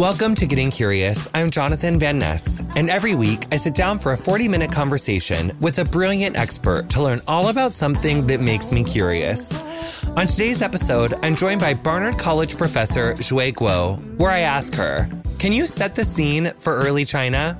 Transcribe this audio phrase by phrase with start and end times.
[0.00, 1.28] Welcome to Getting Curious.
[1.34, 5.54] I'm Jonathan Van Ness, and every week I sit down for a 40 minute conversation
[5.60, 9.54] with a brilliant expert to learn all about something that makes me curious.
[10.16, 15.06] On today's episode, I'm joined by Barnard College professor Xue Guo, where I ask her,
[15.38, 17.58] Can you set the scene for early China?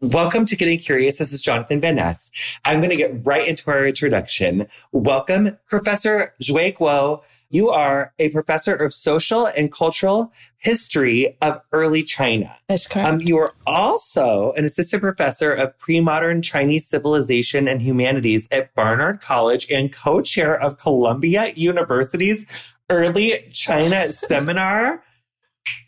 [0.00, 1.18] Welcome to Getting Curious.
[1.18, 2.28] This is Jonathan Van Ness.
[2.64, 4.66] I'm going to get right into our introduction.
[4.90, 7.22] Welcome, Professor Xue Guo.
[7.52, 12.56] You are a professor of social and cultural history of early China.
[12.66, 13.08] That's correct.
[13.08, 19.20] Um, you are also an assistant professor of pre-modern Chinese civilization and humanities at Barnard
[19.20, 22.46] College and co-chair of Columbia University's
[22.88, 25.04] Early China Seminar.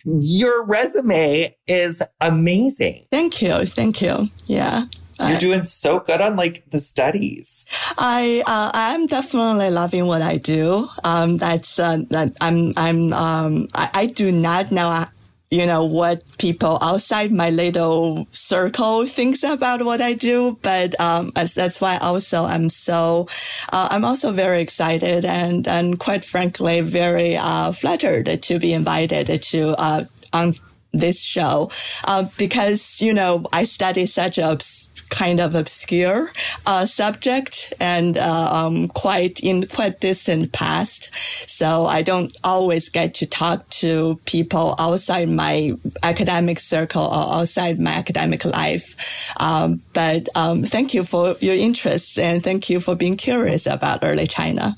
[0.05, 3.07] Your resume is amazing.
[3.11, 3.65] Thank you.
[3.65, 4.29] Thank you.
[4.47, 4.85] Yeah.
[5.21, 7.65] You're doing so good on like the studies.
[7.99, 10.89] I uh, I'm definitely loving what I do.
[11.05, 15.07] Um, that's uh, that I'm I'm um I, I do not know uh,
[15.51, 21.31] you know what people outside my little circle thinks about what I do, but um
[21.35, 23.29] that's why also I'm so
[23.73, 29.43] uh, I'm also very excited and and quite frankly very uh, flattered to be invited
[29.43, 30.55] to uh on
[30.93, 31.71] this show
[32.05, 34.59] uh, because you know I study such a
[35.11, 36.31] kind of obscure
[36.67, 41.11] uh, subject and uh, um, quite in quite distant past.
[41.49, 47.79] So I don't always get to talk to people outside my academic circle or outside
[47.79, 49.33] my academic life.
[49.41, 54.01] Um, but um, thank you for your interest and thank you for being curious about
[54.03, 54.77] early China.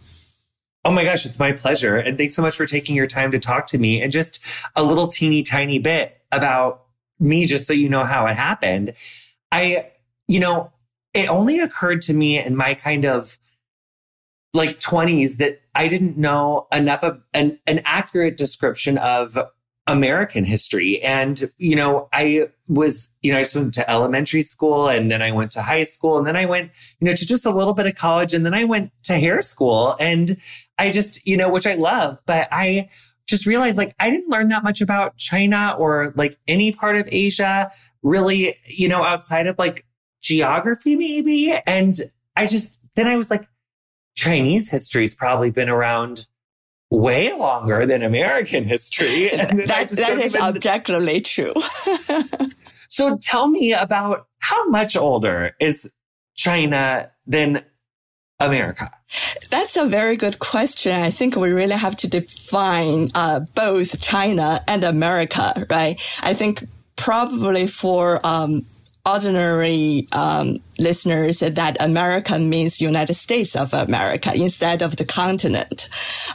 [0.85, 1.97] Oh my gosh, it's my pleasure.
[1.97, 4.41] And thanks so much for taking your time to talk to me and just
[4.77, 6.85] a little teeny tiny bit about
[7.19, 8.93] me, just so you know how it happened.
[9.51, 9.91] I
[10.29, 10.73] you know,
[11.15, 13.39] it only occurred to me in my kind of
[14.53, 19.39] like 20s that I didn't know enough of an, an accurate description of
[19.87, 21.01] American history.
[21.03, 25.31] And, you know, I was, you know, I went to elementary school and then I
[25.31, 27.87] went to high school and then I went, you know, to just a little bit
[27.87, 30.39] of college and then I went to hair school and
[30.79, 32.89] I just, you know, which I love, but I
[33.27, 37.09] just realized like I didn't learn that much about China or like any part of
[37.11, 37.71] Asia
[38.03, 39.85] really, you know, outside of like
[40.23, 41.53] geography, maybe.
[41.67, 41.97] And
[42.35, 43.47] I just, then I was like,
[44.15, 46.27] Chinese history's probably been around
[46.91, 49.29] way longer than American history.
[49.33, 51.53] that, that is objectively true.
[52.89, 55.89] so tell me about how much older is
[56.35, 57.65] China than
[58.39, 58.91] America?
[59.51, 60.93] That's a very good question.
[60.93, 66.01] I think we really have to define uh, both China and America, right?
[66.23, 66.67] I think
[66.97, 68.63] probably for um,
[69.07, 75.89] ordinary um, listeners that America means United States of America instead of the continent.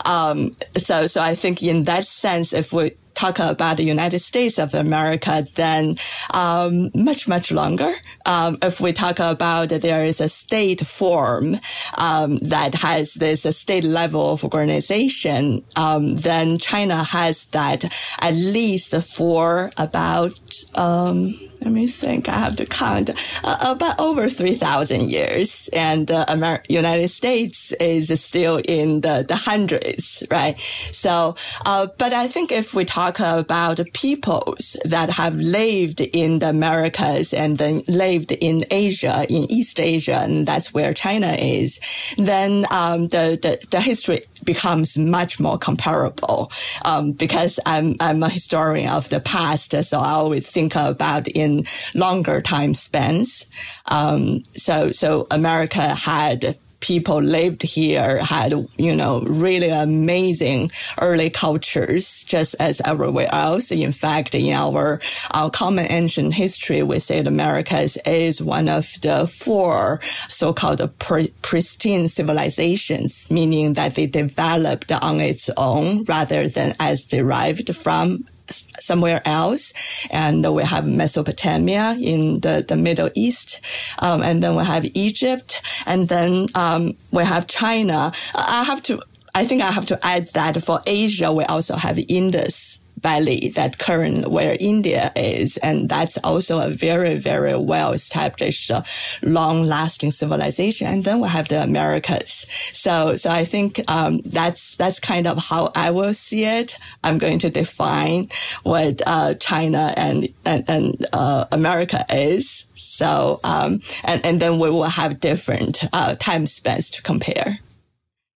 [0.05, 4.59] Um, so, so I think in that sense, if we talk about the United States
[4.59, 5.95] of America, then
[6.33, 7.93] um, much much longer.
[8.25, 11.57] Um, if we talk about there is a state form
[11.97, 17.83] um, that has this state level of organization, um, then China has that
[18.21, 20.39] at least for about
[20.75, 22.27] um, let me think.
[22.27, 23.11] I have to count
[23.43, 29.25] uh, about over three thousand years, and uh, Amer- United States is still in the,
[29.27, 30.59] the hundreds, right?
[30.91, 31.35] So,
[31.65, 37.33] uh, but I think if we talk about peoples that have lived in the Americas
[37.33, 41.79] and then lived in Asia, in East Asia, and that's where China is,
[42.17, 46.51] then um, the, the the history becomes much more comparable
[46.85, 51.65] um, because I'm I'm a historian of the past, so I always think about in
[51.93, 53.45] longer time spans.
[53.87, 62.23] Um, so so America had people lived here had, you know, really amazing early cultures,
[62.23, 63.71] just as everywhere else.
[63.71, 64.99] In fact, in our,
[65.33, 69.99] our common ancient history, we say America is one of the four
[70.29, 78.25] so-called pristine civilizations, meaning that they developed on its own rather than as derived from
[78.51, 79.73] somewhere else.
[80.09, 83.61] And we have Mesopotamia in the, the Middle East.
[83.99, 85.61] Um, and then we have Egypt.
[85.85, 88.11] And then, um, we have China.
[88.35, 89.01] I have to,
[89.33, 93.77] I think I have to add that for Asia, we also have Indus valley that
[93.77, 95.57] current where India is.
[95.57, 98.81] And that's also a very, very well established, uh,
[99.21, 100.87] long lasting civilization.
[100.87, 102.45] And then we have the Americas.
[102.73, 106.77] So, so I think, um, that's, that's kind of how I will see it.
[107.03, 108.29] I'm going to define
[108.63, 112.65] what, uh, China and, and, and, uh, America is.
[112.75, 117.59] So, um, and, and then we will have different, uh, time spans to compare.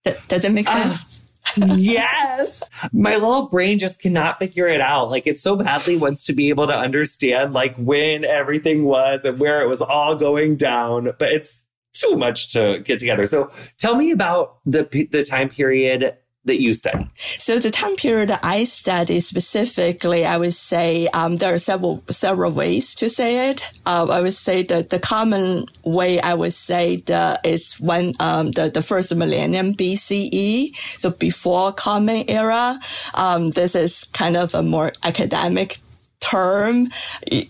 [0.05, 1.24] Th- does that make sense?
[1.57, 2.63] Yes.
[2.91, 5.09] My little brain just cannot figure it out.
[5.09, 9.39] Like it so badly wants to be able to understand like when everything was and
[9.39, 13.25] where it was all going down, but it's too much to get together.
[13.25, 17.07] So tell me about the the time period that you study?
[17.17, 22.51] So the time period I study specifically, I would say um, there are several several
[22.51, 23.61] ways to say it.
[23.85, 28.51] Uh, I would say that the common way I would say the, is when um,
[28.51, 32.79] the the first millennium BCE, so before Common Era.
[33.13, 35.77] Um, this is kind of a more academic
[36.19, 36.89] term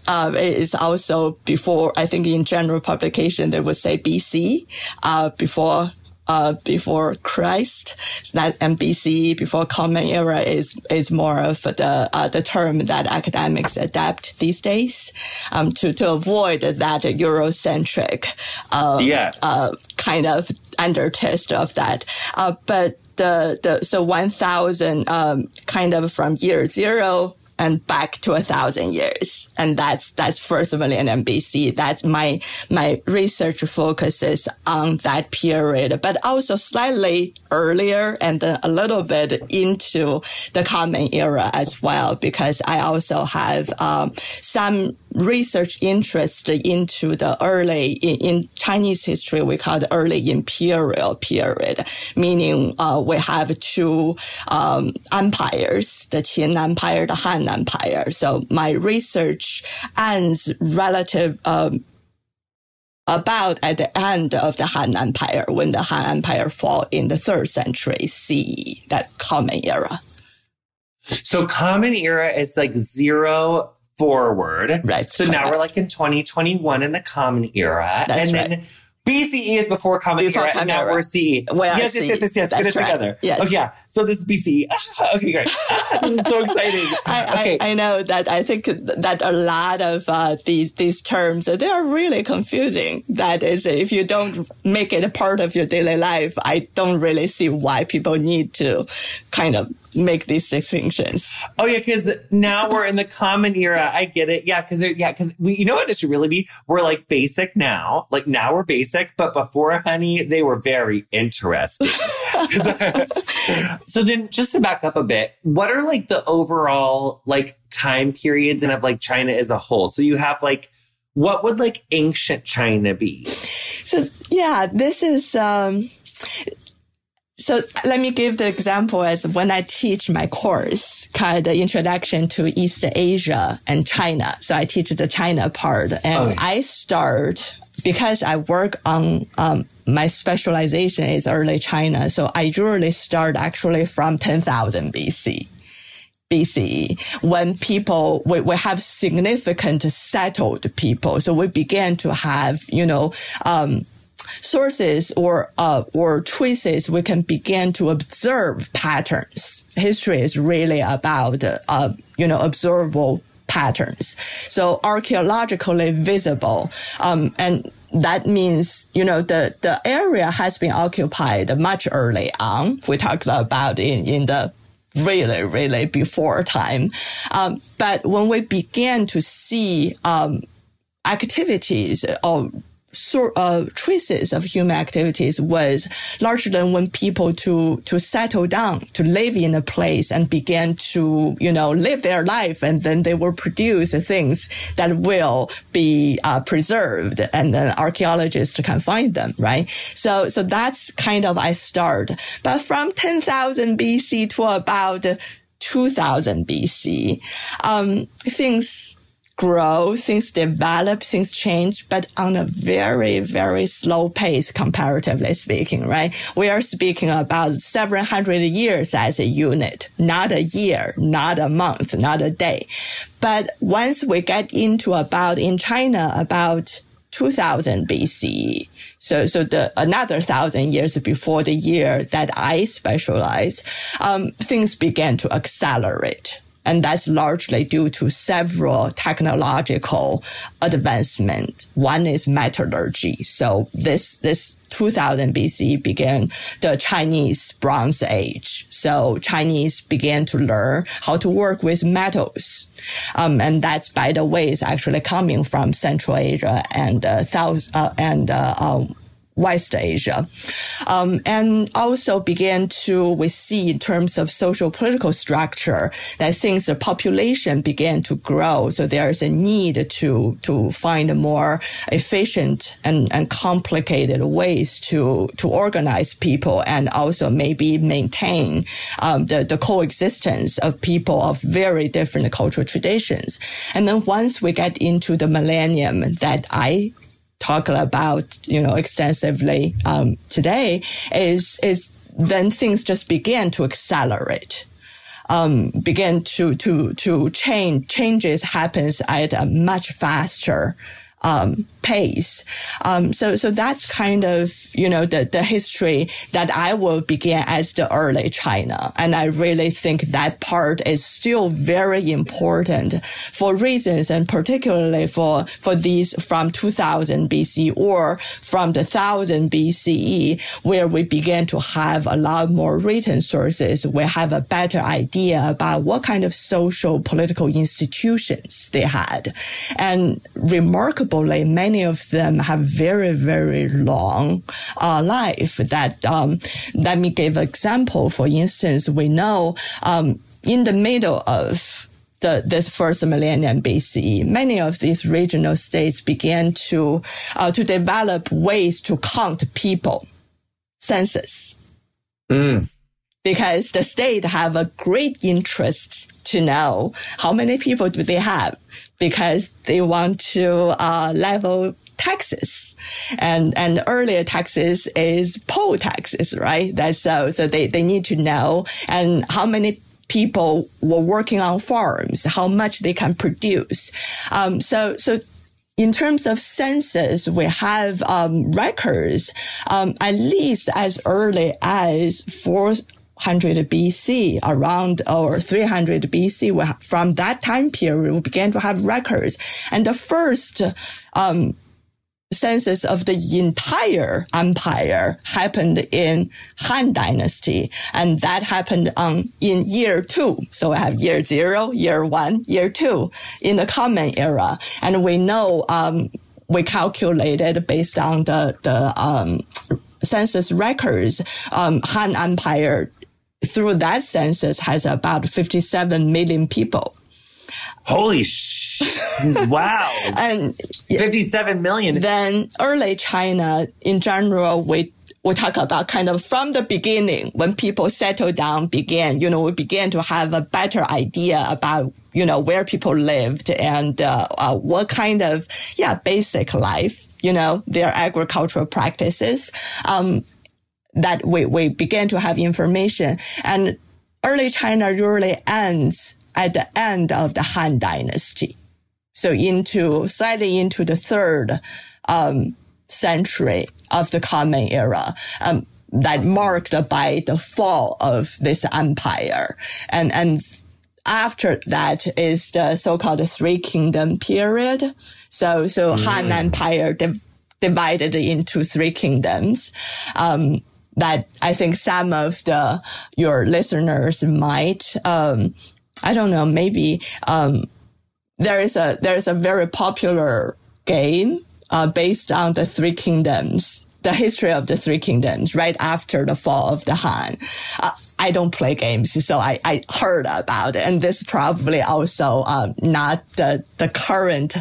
[0.08, 4.68] uh, is also before I think in general publication they would say BC
[5.04, 5.92] uh, before
[6.28, 7.96] uh, before Christ.
[8.34, 13.78] That MBC before Common Era is is more of the uh, the term that academics
[13.78, 15.12] adapt these days
[15.52, 18.28] um, to to avoid that Eurocentric
[18.72, 19.38] uh, yes.
[19.42, 22.06] uh, kind of undertest of that.
[22.36, 28.14] Uh, but the the so one thousand um, kind of from year zero and back
[28.22, 29.50] to a thousand years.
[29.58, 31.76] And that's, that's first millennium BC.
[31.76, 38.68] That's my, my research focuses on that period, but also slightly earlier and then a
[38.68, 40.22] little bit into
[40.54, 47.38] the common era as well, because I also have, um, some research interest into the
[47.44, 51.86] early in, in, Chinese history we call the early imperial period,
[52.16, 54.16] meaning uh, we have two
[54.50, 58.12] um, empires: the Qin Empire, the Han Empire.
[58.12, 59.64] So my research
[59.98, 61.40] ends relative.
[61.46, 61.84] Um,
[63.08, 67.20] about at the end of the Han Empire, when the Han Empire fall in the
[67.20, 70.00] third century CE, that Common Era.
[71.24, 74.82] So Common Era is like zero forward.
[74.84, 75.12] Right.
[75.12, 75.44] So correct.
[75.44, 78.06] now we're like in 2021 in the common era.
[78.08, 78.50] That's and right.
[78.50, 78.64] then
[79.06, 80.94] BCE is before Common Before Era, Common and now Era.
[80.94, 81.46] we're CE.
[81.54, 82.50] Well, yes, yes, yes, yes, yes.
[82.50, 82.86] Get it right.
[82.86, 83.18] together.
[83.22, 83.40] Yes.
[83.42, 83.74] Oh, yeah.
[83.96, 84.68] So this is.
[84.70, 85.48] Ah, okay, great.
[85.70, 86.98] Ah, this is so exciting.
[87.06, 87.58] I, okay.
[87.62, 91.66] I, I know that I think that a lot of uh, these these terms they
[91.66, 93.06] are really confusing.
[93.08, 97.00] That is, if you don't make it a part of your daily life, I don't
[97.00, 98.86] really see why people need to
[99.32, 101.34] kind of make these distinctions.
[101.58, 103.90] Oh yeah, because now we're in the common era.
[103.94, 104.46] I get it.
[104.46, 106.50] Yeah, because yeah, because we, you know what it should really be?
[106.68, 108.08] We're like basic now.
[108.12, 111.88] Like now we're basic, but before, honey, they were very interesting.
[113.86, 118.12] So then, just to back up a bit, what are like the overall like time
[118.14, 119.88] periods and of like China as a whole?
[119.88, 120.72] So you have like.
[121.14, 123.24] What would like ancient China be?
[123.24, 125.90] So yeah, this is um
[127.38, 132.28] so let me give the example as when I teach my course called the Introduction
[132.30, 134.36] to East Asia and China.
[134.42, 136.36] So I teach the China part and Oh.
[136.38, 137.50] I start
[137.84, 142.10] because I work on, um, my specialization is early China.
[142.10, 145.48] So I usually start actually from 10,000 BC.
[146.32, 151.22] BCE, when people, we, we have significant settled people.
[151.22, 153.14] So we began to have, you know,
[153.46, 153.86] um,
[154.42, 159.72] sources or uh, or traces, we can begin to observe patterns.
[159.76, 164.16] History is really about uh, you know observable patterns.
[164.52, 167.70] So archaeologically visible, um, and
[168.02, 172.80] that means you know the the area has been occupied much early on.
[172.88, 174.54] We talked about in in the
[174.96, 176.92] really, really before time.
[177.32, 180.40] Um, but when we began to see um,
[181.06, 182.50] activities or
[182.96, 185.88] sort of traces of human activities was
[186.22, 190.76] larger than when people to to settle down to live in a place and began
[190.76, 196.20] to you know live their life and then they will produce things that will be
[196.24, 199.70] uh, preserved and then archaeologists can find them right?
[199.94, 202.12] So so that's kind of i start.
[202.44, 205.06] But from 10000 bc to about
[205.60, 207.22] 2000 bc
[207.64, 208.95] um, things
[209.36, 216.14] grow, things develop, things change, but on a very, very slow pace, comparatively speaking, right?
[216.36, 221.98] We are speaking about 700 years as a unit, not a year, not a month,
[221.98, 222.68] not a day.
[223.20, 230.20] But once we get into about in China, about 2000 BCE, so, so the another
[230.20, 233.62] thousand years before the year that I specialize,
[234.00, 236.40] um, things began to accelerate.
[236.66, 240.24] And that's largely due to several technological
[240.62, 241.68] advancements.
[241.76, 243.24] One is metallurgy.
[243.24, 246.30] So this, this 2000 BC began
[246.62, 248.68] the Chinese Bronze Age.
[248.70, 252.68] So Chinese began to learn how to work with metals.
[253.16, 257.68] Um, and that's, by the way, is actually coming from Central Asia and uh, South
[257.76, 258.96] uh, and uh, um,
[259.36, 260.28] West Asia.
[260.88, 266.68] Um, and also began to, we see in terms of social political structure that things,
[266.68, 268.70] the population began to grow.
[268.70, 271.60] So there's a need to, to find more
[271.92, 278.64] efficient and, and complicated ways to, to organize people and also maybe maintain
[279.00, 283.40] um, the, the coexistence of people of very different cultural traditions.
[283.74, 286.94] And then once we get into the millennium that I
[287.40, 290.82] talk about, you know, extensively um, today,
[291.14, 294.66] is is then things just began to accelerate.
[295.28, 300.76] Um, began to to to change changes happens at a much faster
[301.26, 302.44] um, pace.
[302.84, 307.44] Um, so, so that's kind of, you know, the, the history that I will begin
[307.46, 308.94] as the early China.
[308.98, 315.46] And I really think that part is still very important for reasons and particularly for,
[315.46, 322.08] for these from 2000 BC or from the 1000 BCE, where we began to have
[322.08, 323.86] a lot more written sources.
[323.86, 329.34] We have a better idea about what kind of social political institutions they had.
[329.78, 334.44] And remarkable many of them have very, very long
[334.78, 335.58] uh, life.
[335.58, 336.40] That um,
[336.74, 338.10] let me give an example.
[338.10, 341.88] For instance, we know um, in the middle of
[342.22, 347.02] the, this first millennium BCE, many of these regional states began to
[347.36, 350.08] uh, to develop ways to count people,
[350.80, 351.80] census.
[352.30, 352.72] Mm.
[353.24, 358.56] Because the state have a great interest to know how many people do they have
[359.00, 362.76] because they want to uh, level taxes.
[363.18, 366.76] And and earlier taxes is poll taxes right?
[366.76, 368.66] That's so so they, they need to know.
[368.88, 373.92] And how many people were working on farms how much they can produce.
[374.32, 375.20] Um, so so
[375.78, 379.32] in terms of census, we have um, records
[379.70, 382.82] um, at least as early as fourth
[383.16, 389.38] 100 BC, around or 300 BC, from that time period, we began to have records.
[389.72, 390.62] And the first
[391.14, 391.56] um,
[392.34, 400.02] census of the entire empire happened in Han Dynasty, and that happened um, in year
[400.02, 400.38] two.
[400.52, 405.18] So we have year zero, year one, year two in the Common Era, and we
[405.18, 406.10] know um,
[406.48, 409.40] we calculated based on the the um,
[410.04, 412.92] census records, um, Han Empire
[413.46, 416.96] through that census has about 57 million people.
[417.84, 418.82] Holy sh!
[419.48, 419.92] wow.
[420.18, 420.56] and
[420.90, 422.02] 57 million.
[422.02, 424.92] Then early China in general, we
[425.26, 429.42] we talk about kind of from the beginning when people settle down, began, you know,
[429.42, 434.28] we began to have a better idea about, you know, where people lived and uh,
[434.38, 435.48] uh, what kind of,
[435.78, 439.52] yeah, basic life, you know, their agricultural practices.
[439.88, 440.24] Um,
[440.96, 443.18] that we, we began to have information.
[443.44, 443.78] And
[444.24, 448.58] early China usually ends at the end of the Han Dynasty.
[449.14, 451.52] So into, slightly into the third,
[452.10, 452.56] um,
[452.88, 455.14] century of the Common Era.
[455.42, 459.56] Um, that marked by the fall of this empire.
[459.90, 460.42] And, and
[461.06, 464.84] after that is the so-called three kingdom period.
[465.30, 466.04] So, so mm.
[466.04, 467.24] Han Empire div-
[467.62, 469.72] divided into three kingdoms.
[470.16, 470.64] Um,
[470.98, 472.82] that I think some of the
[473.18, 475.54] your listeners might um,
[476.04, 477.66] I don't know maybe um,
[478.38, 483.86] there is a there is a very popular game uh, based on the three kingdoms
[484.04, 487.38] the history of the three kingdoms right after the fall of the Han
[487.82, 490.86] uh, I don't play games, so I, I heard about it.
[490.86, 494.56] And this probably also um, not the, the current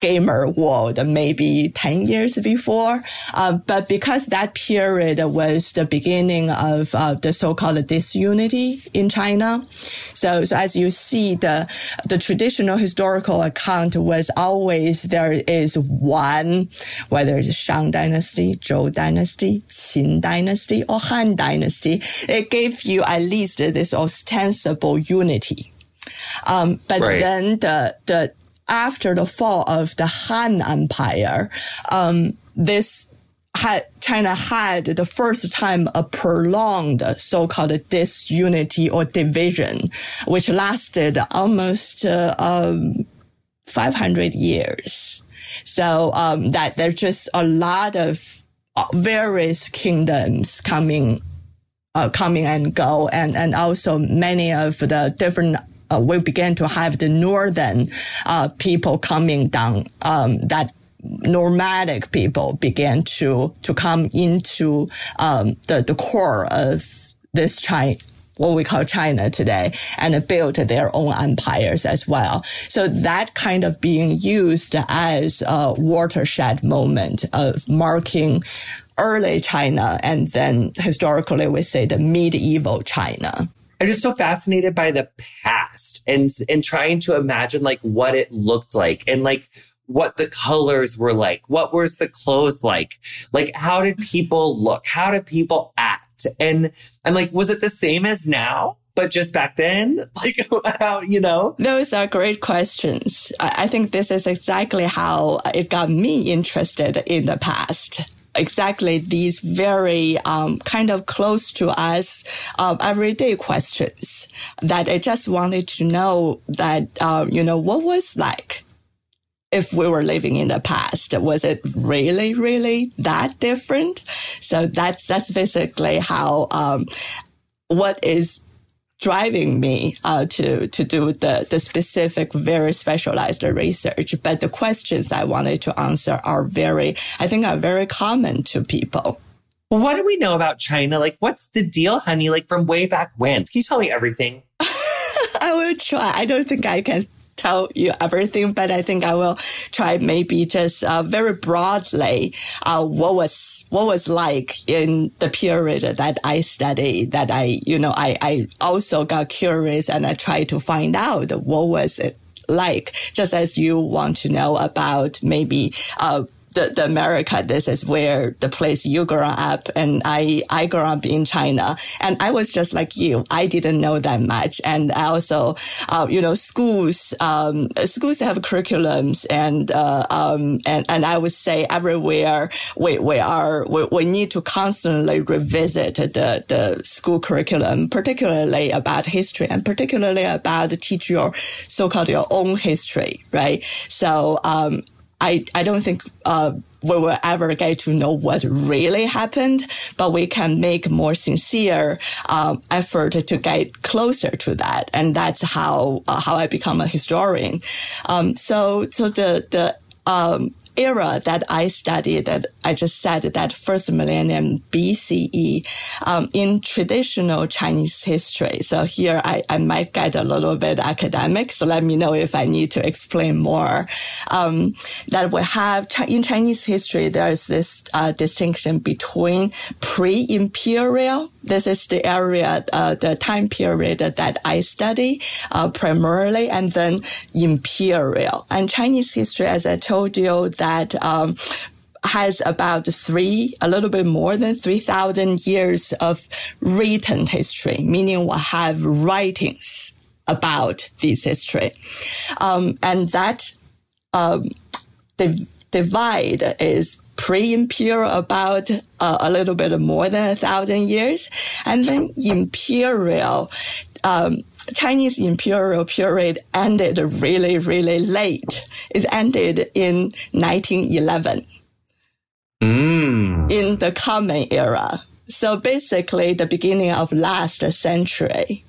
[0.00, 3.02] gamer world maybe 10 years before.
[3.34, 9.64] Uh, but because that period was the beginning of uh, the so-called disunity in China.
[9.68, 11.68] So, so as you see, the,
[12.08, 16.68] the traditional historical account was always there is one,
[17.08, 22.02] whether it's Shang dynasty, Zhou dynasty, Qin dynasty, or Han dynasty.
[22.28, 25.72] It gave you at least this ostensible unity.
[26.46, 27.18] Um, but right.
[27.18, 28.32] then the, the,
[28.68, 31.50] after the fall of the Han Empire,
[31.90, 33.12] um, this
[33.56, 39.80] had, China had the first time a prolonged so-called disunity or division,
[40.26, 43.06] which lasted almost uh, um,
[43.66, 45.22] 500 years.
[45.64, 48.46] So um, that there's just a lot of
[48.76, 51.22] uh, various kingdoms coming
[51.94, 55.56] uh, coming and go, and and also many of the different
[55.90, 57.86] uh, we began to have the northern
[58.26, 65.82] uh, people coming down um, that nomadic people began to to come into um, the
[65.82, 67.96] the core of this China
[68.38, 72.44] what we call China today and built their own empires as well.
[72.68, 78.44] So that kind of being used as a watershed moment of marking
[78.96, 83.48] early China and then historically we say the medieval China.
[83.80, 85.08] I'm just so fascinated by the
[85.42, 89.48] past and and trying to imagine like what it looked like and like
[89.86, 91.42] what the colors were like.
[91.46, 92.98] What was the clothes like?
[93.32, 94.86] Like how did people look?
[94.86, 96.26] How did people act?
[96.40, 96.72] And
[97.04, 98.78] I'm like, was it the same as now?
[98.96, 100.48] But just back then, like
[100.80, 101.54] how, you know?
[101.60, 103.32] Those are great questions.
[103.38, 108.00] I think this is exactly how it got me interested in the past
[108.38, 112.24] exactly these very um, kind of close to us
[112.58, 114.28] uh, everyday questions
[114.62, 118.62] that I just wanted to know that, uh, you know, what was like
[119.50, 124.02] if we were living in the past, was it really, really that different?
[124.40, 126.86] So that's, that's basically how, um,
[127.68, 128.40] what is
[129.00, 134.14] driving me uh, to to do the the specific, very specialized research.
[134.22, 138.62] But the questions I wanted to answer are very, I think, are very common to
[138.62, 139.20] people.
[139.70, 140.98] Well, what do we know about China?
[140.98, 142.30] Like, what's the deal, honey?
[142.30, 143.44] Like from way back when?
[143.44, 144.42] Can you tell me everything?
[144.60, 146.12] I will try.
[146.14, 147.02] I don't think I can
[147.38, 149.36] tell you everything, but I think I will
[149.70, 152.34] try maybe just uh, very broadly
[152.66, 157.12] uh, what was what was like in the period that I studied.
[157.12, 161.30] That I, you know, I I also got curious and I tried to find out
[161.32, 162.18] what was it
[162.48, 166.24] like, just as you want to know about maybe uh,
[166.54, 170.80] the, the America, this is where the place you grew up and I, I grew
[170.80, 173.24] up in China and I was just like you.
[173.30, 174.60] I didn't know that much.
[174.64, 175.56] And I also,
[175.88, 181.32] uh, you know, schools, um, schools have curriculums and, uh, um, and, and I would
[181.32, 187.88] say everywhere we, we are, we, we need to constantly revisit the, the school curriculum,
[187.88, 193.64] particularly about history and particularly about teach your so-called your own history, right?
[193.88, 194.82] So, um,
[195.20, 196.52] I, I don't think uh,
[196.82, 201.98] we will ever get to know what really happened, but we can make more sincere
[202.28, 206.86] um, effort to get closer to that, and that's how uh, how I become a
[206.86, 207.58] historian.
[208.08, 209.76] Um, so so the the
[210.06, 215.66] um, era that I studied, that I just said that first millennium BCE,
[216.06, 218.60] um, in traditional Chinese history.
[218.60, 221.52] So here I, I might get a little bit academic.
[221.52, 223.86] So let me know if I need to explain more.
[224.30, 224.74] Um,
[225.08, 231.30] that we have in Chinese history, there's this uh, distinction between pre-imperial.
[231.42, 237.00] This is the area, uh, the time period that I study uh, primarily, and then
[237.34, 238.46] imperial.
[238.50, 241.36] And Chinese history, as I told you, that that um,
[242.04, 246.28] has about three, a little bit more than 3,000 years of
[246.60, 249.94] written history, meaning we have writings
[250.26, 251.72] about this history.
[252.40, 253.52] Um, and that
[254.12, 254.48] um,
[255.16, 261.30] the divide is pre-imperial about uh, a little bit more than a thousand years,
[261.64, 263.50] and then imperial
[264.04, 268.66] um, Chinese imperial period ended really, really late.
[268.90, 271.44] It ended in 1911.
[272.62, 273.50] Mm.
[273.50, 275.00] In the Common Era.
[275.28, 278.64] So basically the beginning of last century.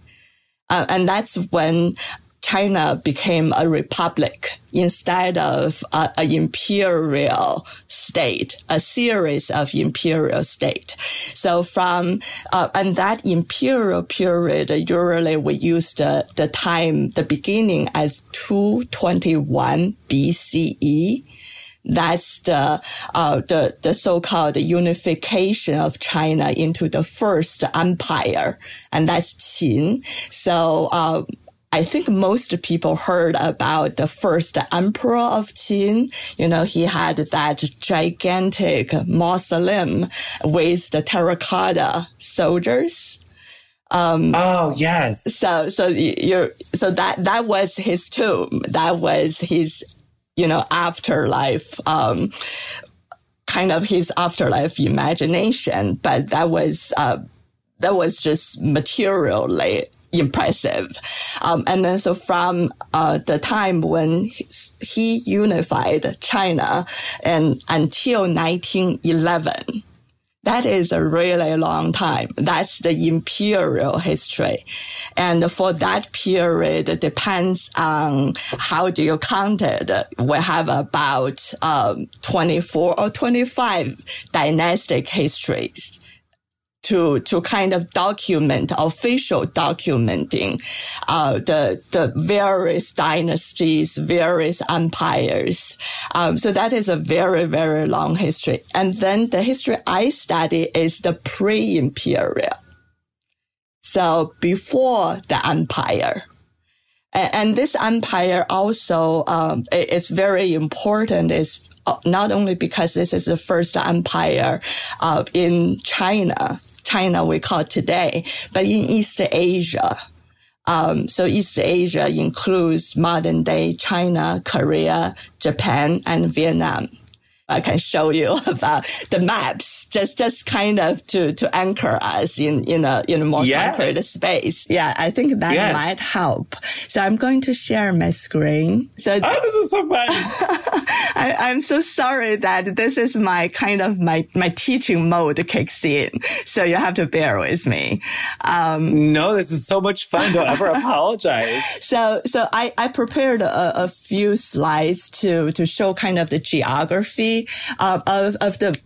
[0.70, 1.96] Uh, and that's when
[2.42, 10.96] China became a republic instead of an imperial state, a series of imperial state.
[11.34, 12.22] So from,
[12.54, 19.98] uh, and that imperial period, usually we use the, the time, the beginning as 221
[20.08, 21.26] BCE.
[21.86, 22.82] That's the
[23.16, 28.60] uh, the the so-called unification of China into the first empire,
[28.92, 30.04] and that's Qin.
[30.30, 31.24] So uh,
[31.72, 36.10] I think most people heard about the first emperor of Qin.
[36.38, 40.08] You know, he had that gigantic mausoleum
[40.44, 43.24] with the terracotta soldiers.
[43.92, 45.34] Um, oh yes.
[45.36, 48.62] So so you're so that that was his tomb.
[48.68, 49.84] That was his
[50.36, 51.80] you know afterlife.
[51.88, 52.32] Um,
[53.46, 57.18] kind of his afterlife imagination, but that was uh,
[57.80, 60.98] that was just materially impressive.
[61.42, 64.30] Um, and then so from uh, the time when
[64.82, 66.86] he, unified China
[67.24, 69.84] and until 1911,
[70.44, 72.30] That is a really long time.
[72.36, 74.66] That's the imperial history.
[75.18, 79.92] And for that period, depends on how do you count it.
[80.18, 86.00] We have about um, 24 or 25 dynastic histories
[86.84, 90.62] to to kind of document official documenting
[91.08, 95.78] uh, the the various dynasties, various empires.
[96.16, 98.62] Um, so that is a very very long history.
[98.74, 102.58] And then the history I study is the pre-imperial.
[103.82, 106.24] So before the empire.
[107.12, 111.32] And, this empire also um, is very important.
[111.32, 114.62] Is uh, not only because this is the first empire
[115.02, 119.96] uh, in China, China we call today, but in East Asia.
[120.66, 126.88] Um, so East Asia includes modern day China, Korea, Japan, and Vietnam.
[127.48, 132.40] I can show you about the maps, just just kind of to to anchor us
[132.40, 133.76] in in a in a more yes.
[133.76, 134.68] concrete space.
[134.70, 135.74] Yeah, I think that yes.
[135.74, 136.56] might help.
[136.88, 138.90] So I'm going to share my screen.
[138.96, 140.08] So oh, this is so fun.
[141.16, 145.84] I, am so sorry that this is my kind of my my teaching mode kicks
[145.84, 146.12] in.
[146.46, 148.02] So you have to bear with me.
[148.42, 150.34] Um, no, this is so much fun.
[150.34, 151.50] Don't ever apologize.
[151.90, 156.38] So so I I prepared a, a few slides to to show kind of the
[156.38, 157.48] geography
[157.80, 158.80] uh, of, of the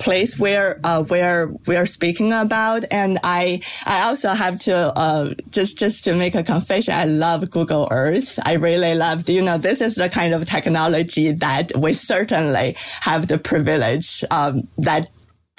[0.00, 2.84] place where uh, where we're speaking about.
[2.90, 7.50] And i i also have to uh, just just to make a confession i love
[7.50, 8.38] google earth.
[8.44, 13.28] I really love you know this is the kind of technology that we certainly have
[13.28, 15.10] the privilege um, that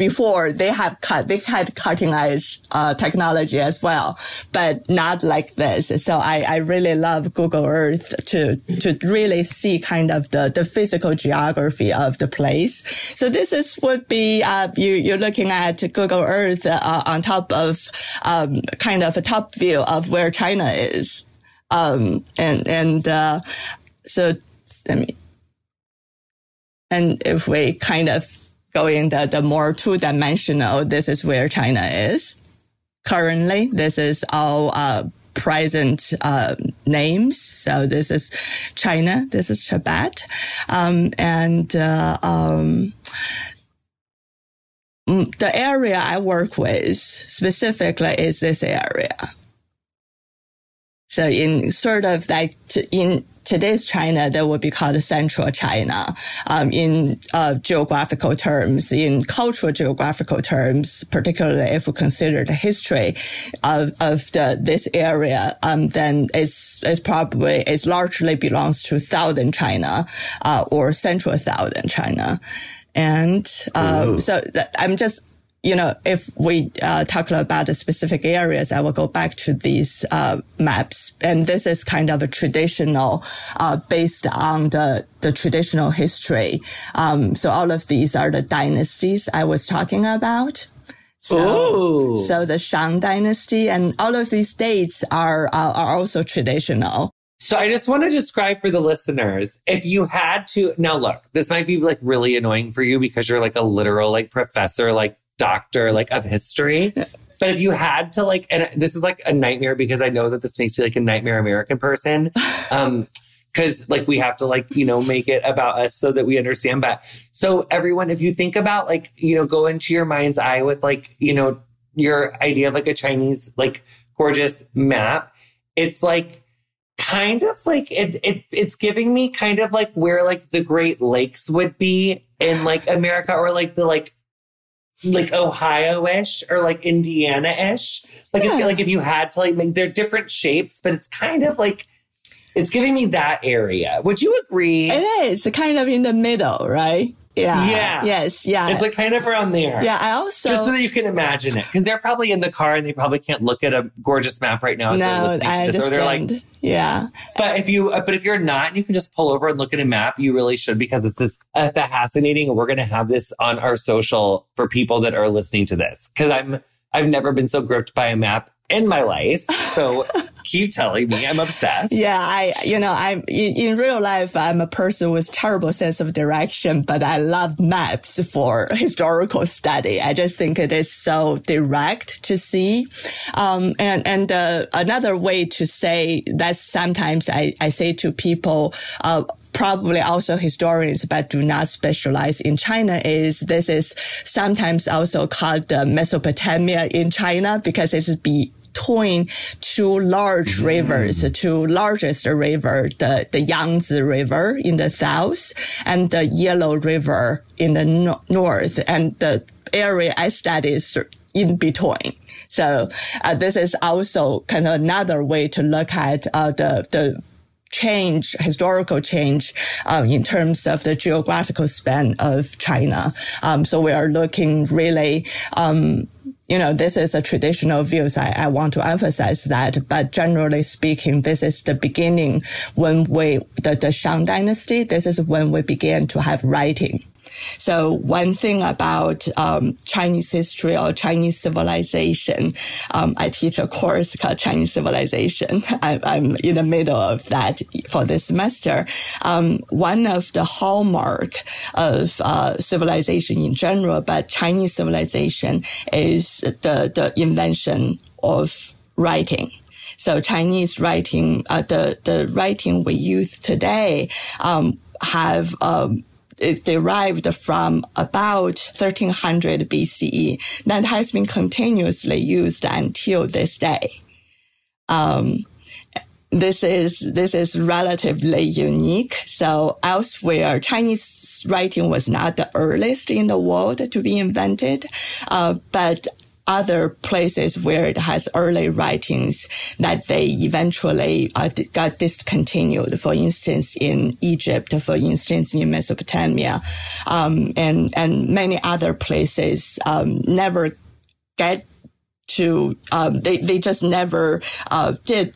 [0.01, 4.17] before they have cut, they had cutting edge uh, technology as well,
[4.51, 5.89] but not like this.
[6.03, 10.65] So I, I really love Google Earth to, to really see kind of the, the
[10.65, 12.81] physical geography of the place.
[13.15, 17.53] So this is would be, uh, you, you're looking at Google Earth uh, on top
[17.53, 17.87] of,
[18.25, 21.25] um, kind of a top view of where China is.
[21.69, 23.41] Um, and, and, uh,
[24.07, 24.33] so
[24.89, 25.15] let me,
[26.89, 28.40] and if we kind of
[28.73, 32.35] going the, the more two dimensional, this is where China is.
[33.05, 35.03] Currently, this is all uh,
[35.33, 36.55] present uh,
[36.85, 37.39] names.
[37.41, 38.31] So this is
[38.75, 40.23] China, this is Tibet,
[40.69, 42.93] um, and uh, um,
[45.09, 49.17] mm, the area I work with specifically is this area.
[51.11, 52.55] So in sort of like
[52.93, 56.05] in today's China, that would be called Central China.
[56.47, 63.15] Um, in uh, geographical terms, in cultural geographical terms, particularly if we consider the history
[63.61, 69.51] of, of the, this area, um, then it's, it's probably, it largely belongs to Southern
[69.51, 70.05] China,
[70.43, 72.39] uh, or Central Southern China.
[72.95, 74.41] And, um, so
[74.77, 75.23] I'm just
[75.63, 79.53] you know, if we uh, talk about the specific areas, I will go back to
[79.53, 81.13] these uh, maps.
[81.21, 83.23] And this is kind of a traditional,
[83.59, 86.61] uh, based on the, the traditional history.
[86.95, 90.67] Um, so all of these are the dynasties I was talking about.
[91.19, 97.11] So, so the Shang dynasty and all of these dates are, are, are also traditional.
[97.39, 101.23] So I just want to describe for the listeners, if you had to, now look,
[101.33, 104.91] this might be like really annoying for you because you're like a literal like professor,
[104.93, 106.93] like doctor like of history.
[107.39, 110.29] But if you had to like, and this is like a nightmare because I know
[110.29, 112.31] that this makes me like a nightmare American person.
[112.69, 113.07] Um,
[113.53, 116.37] cause like we have to like, you know, make it about us so that we
[116.37, 116.81] understand.
[116.81, 120.61] But so everyone, if you think about like, you know, go into your mind's eye
[120.61, 121.59] with like, you know,
[121.95, 123.83] your idea of like a Chinese, like
[124.15, 125.35] gorgeous map,
[125.75, 126.43] it's like,
[126.97, 131.01] kind of like it, it it's giving me kind of like where like the Great
[131.01, 134.13] Lakes would be in like America or like the like
[135.03, 138.03] like Ohio-ish or like Indiana-ish.
[138.33, 138.57] Like yeah.
[138.57, 141.57] if like if you had to like make they're different shapes, but it's kind of
[141.57, 141.87] like
[142.55, 144.01] it's giving me that area.
[144.03, 144.91] Would you agree?
[144.91, 147.15] It is kind of in the middle, right?
[147.35, 147.69] Yeah.
[147.69, 148.03] Yeah.
[148.03, 148.45] Yes.
[148.45, 148.69] Yeah.
[148.69, 149.83] It's like kind of around there.
[149.83, 149.97] Yeah.
[150.01, 152.75] I also just so that you can imagine it because they're probably in the car
[152.75, 154.95] and they probably can't look at a gorgeous map right now.
[154.95, 155.75] No, I understand.
[155.75, 156.29] So they're like,
[156.61, 157.07] yeah.
[157.37, 159.79] But if you, but if you're not, you can just pull over and look at
[159.79, 160.19] a map.
[160.19, 163.59] You really should because it's this uh, fascinating, and we're going to have this on
[163.59, 166.59] our social for people that are listening to this because I'm.
[166.93, 169.41] I've never been so gripped by a map in my life.
[169.41, 170.05] So
[170.43, 171.93] keep telling me I'm obsessed.
[171.93, 175.99] Yeah, I, you know, I'm in, in, real life, I'm a person with terrible sense
[175.99, 180.01] of direction, but I love maps for historical study.
[180.01, 182.87] I just think it is so direct to see.
[183.35, 188.73] Um, and, and, uh, another way to say that sometimes I, I say to people,
[189.03, 195.27] uh, probably also historians, but do not specialize in China is this is sometimes also
[195.27, 199.27] called the Mesopotamia in China because it is be between
[199.61, 200.65] two large mm-hmm.
[200.65, 205.53] rivers, two largest river, the, the Yangtze River in the south
[205.85, 208.79] and the Yellow River in the no- north.
[208.87, 210.97] And the area I study is
[211.33, 212.15] in between.
[212.49, 212.89] So
[213.23, 217.21] uh, this is also kind of another way to look at uh, the the
[217.71, 219.53] change, historical change,
[219.85, 223.13] um, in terms of the geographical span of China.
[223.43, 226.09] Um, so we are looking really, um,
[226.51, 228.09] you know, this is a traditional view.
[228.09, 229.87] So I, I, want to emphasize that.
[229.87, 232.43] But generally speaking, this is the beginning
[232.75, 237.05] when we, the, the Shang dynasty, this is when we began to have writing.
[237.57, 242.53] So one thing about um, Chinese history or Chinese civilization,
[242.91, 245.63] um, I teach a course called Chinese civilization.
[245.81, 248.85] I, am in the middle of that for this semester.
[249.21, 251.41] Um, one of the hallmark
[251.73, 259.51] of uh, civilization in general, but Chinese civilization is the the invention of writing.
[259.97, 266.03] So Chinese writing, uh, the the writing we use today, um, have um,
[266.41, 273.87] it derived from about 1300 BCE that has been continuously used until this day.
[274.89, 275.45] Um,
[276.31, 279.15] this is this is relatively unique.
[279.25, 284.85] So elsewhere, Chinese writing was not the earliest in the world to be invented,
[285.29, 286.07] uh, but
[286.47, 289.47] other places where it has early writings
[289.79, 292.99] that they eventually uh, got discontinued.
[292.99, 296.59] For instance, in Egypt, for instance, in Mesopotamia,
[297.07, 300.75] um, and and many other places um, never
[301.37, 301.65] get
[302.29, 302.77] to.
[302.91, 305.35] Um, they they just never uh, did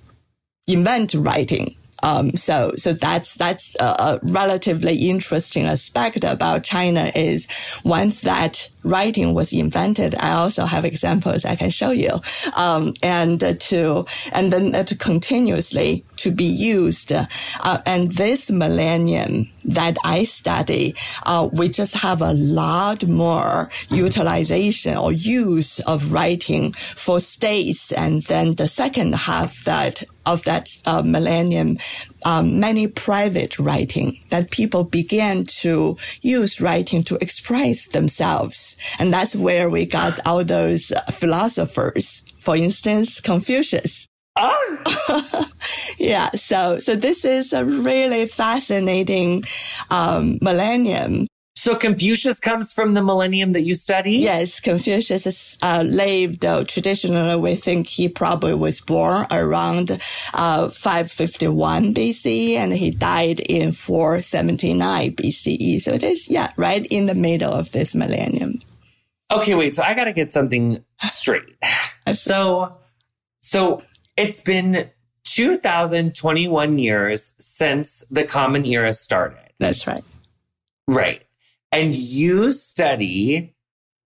[0.68, 1.76] invent writing.
[2.04, 7.48] Um, so, so that's, that's a, a, relatively interesting aspect about China is
[7.84, 12.22] once that writing was invented, I also have examples I can show you.
[12.56, 17.12] Um, and uh, to, and then to continuously to be used.
[17.12, 17.26] Uh,
[17.86, 20.96] and this millennium that I study,
[21.26, 27.92] uh, we just have a lot more utilization or use of writing for states.
[27.92, 31.78] And then the second half that of that uh, millennium,
[32.26, 38.75] um, many private writing that people began to use writing to express themselves.
[39.00, 42.24] And that's where we got all those philosophers.
[42.40, 44.08] For instance, Confucius.
[44.36, 45.46] Oh.
[45.98, 46.30] yeah.
[46.32, 49.44] So, so this is a really fascinating,
[49.90, 51.28] um, millennium
[51.66, 54.18] so Confucius comes from the millennium that you study?
[54.18, 60.00] Yes, Confucius is, uh, lived, uh, traditionally we think he probably was born around,
[60.36, 65.82] uh, 551 BC and he died in 479 BCE.
[65.82, 68.62] So it is, yeah, right in the middle of this millennium.
[69.32, 69.74] Okay, wait.
[69.74, 71.56] So I got to get something straight.
[72.14, 72.78] so,
[73.42, 73.82] so
[74.16, 74.92] it's been
[75.24, 79.50] 2021 years since the Common Era started.
[79.58, 80.04] That's right.
[80.88, 81.25] Right
[81.76, 83.56] and you study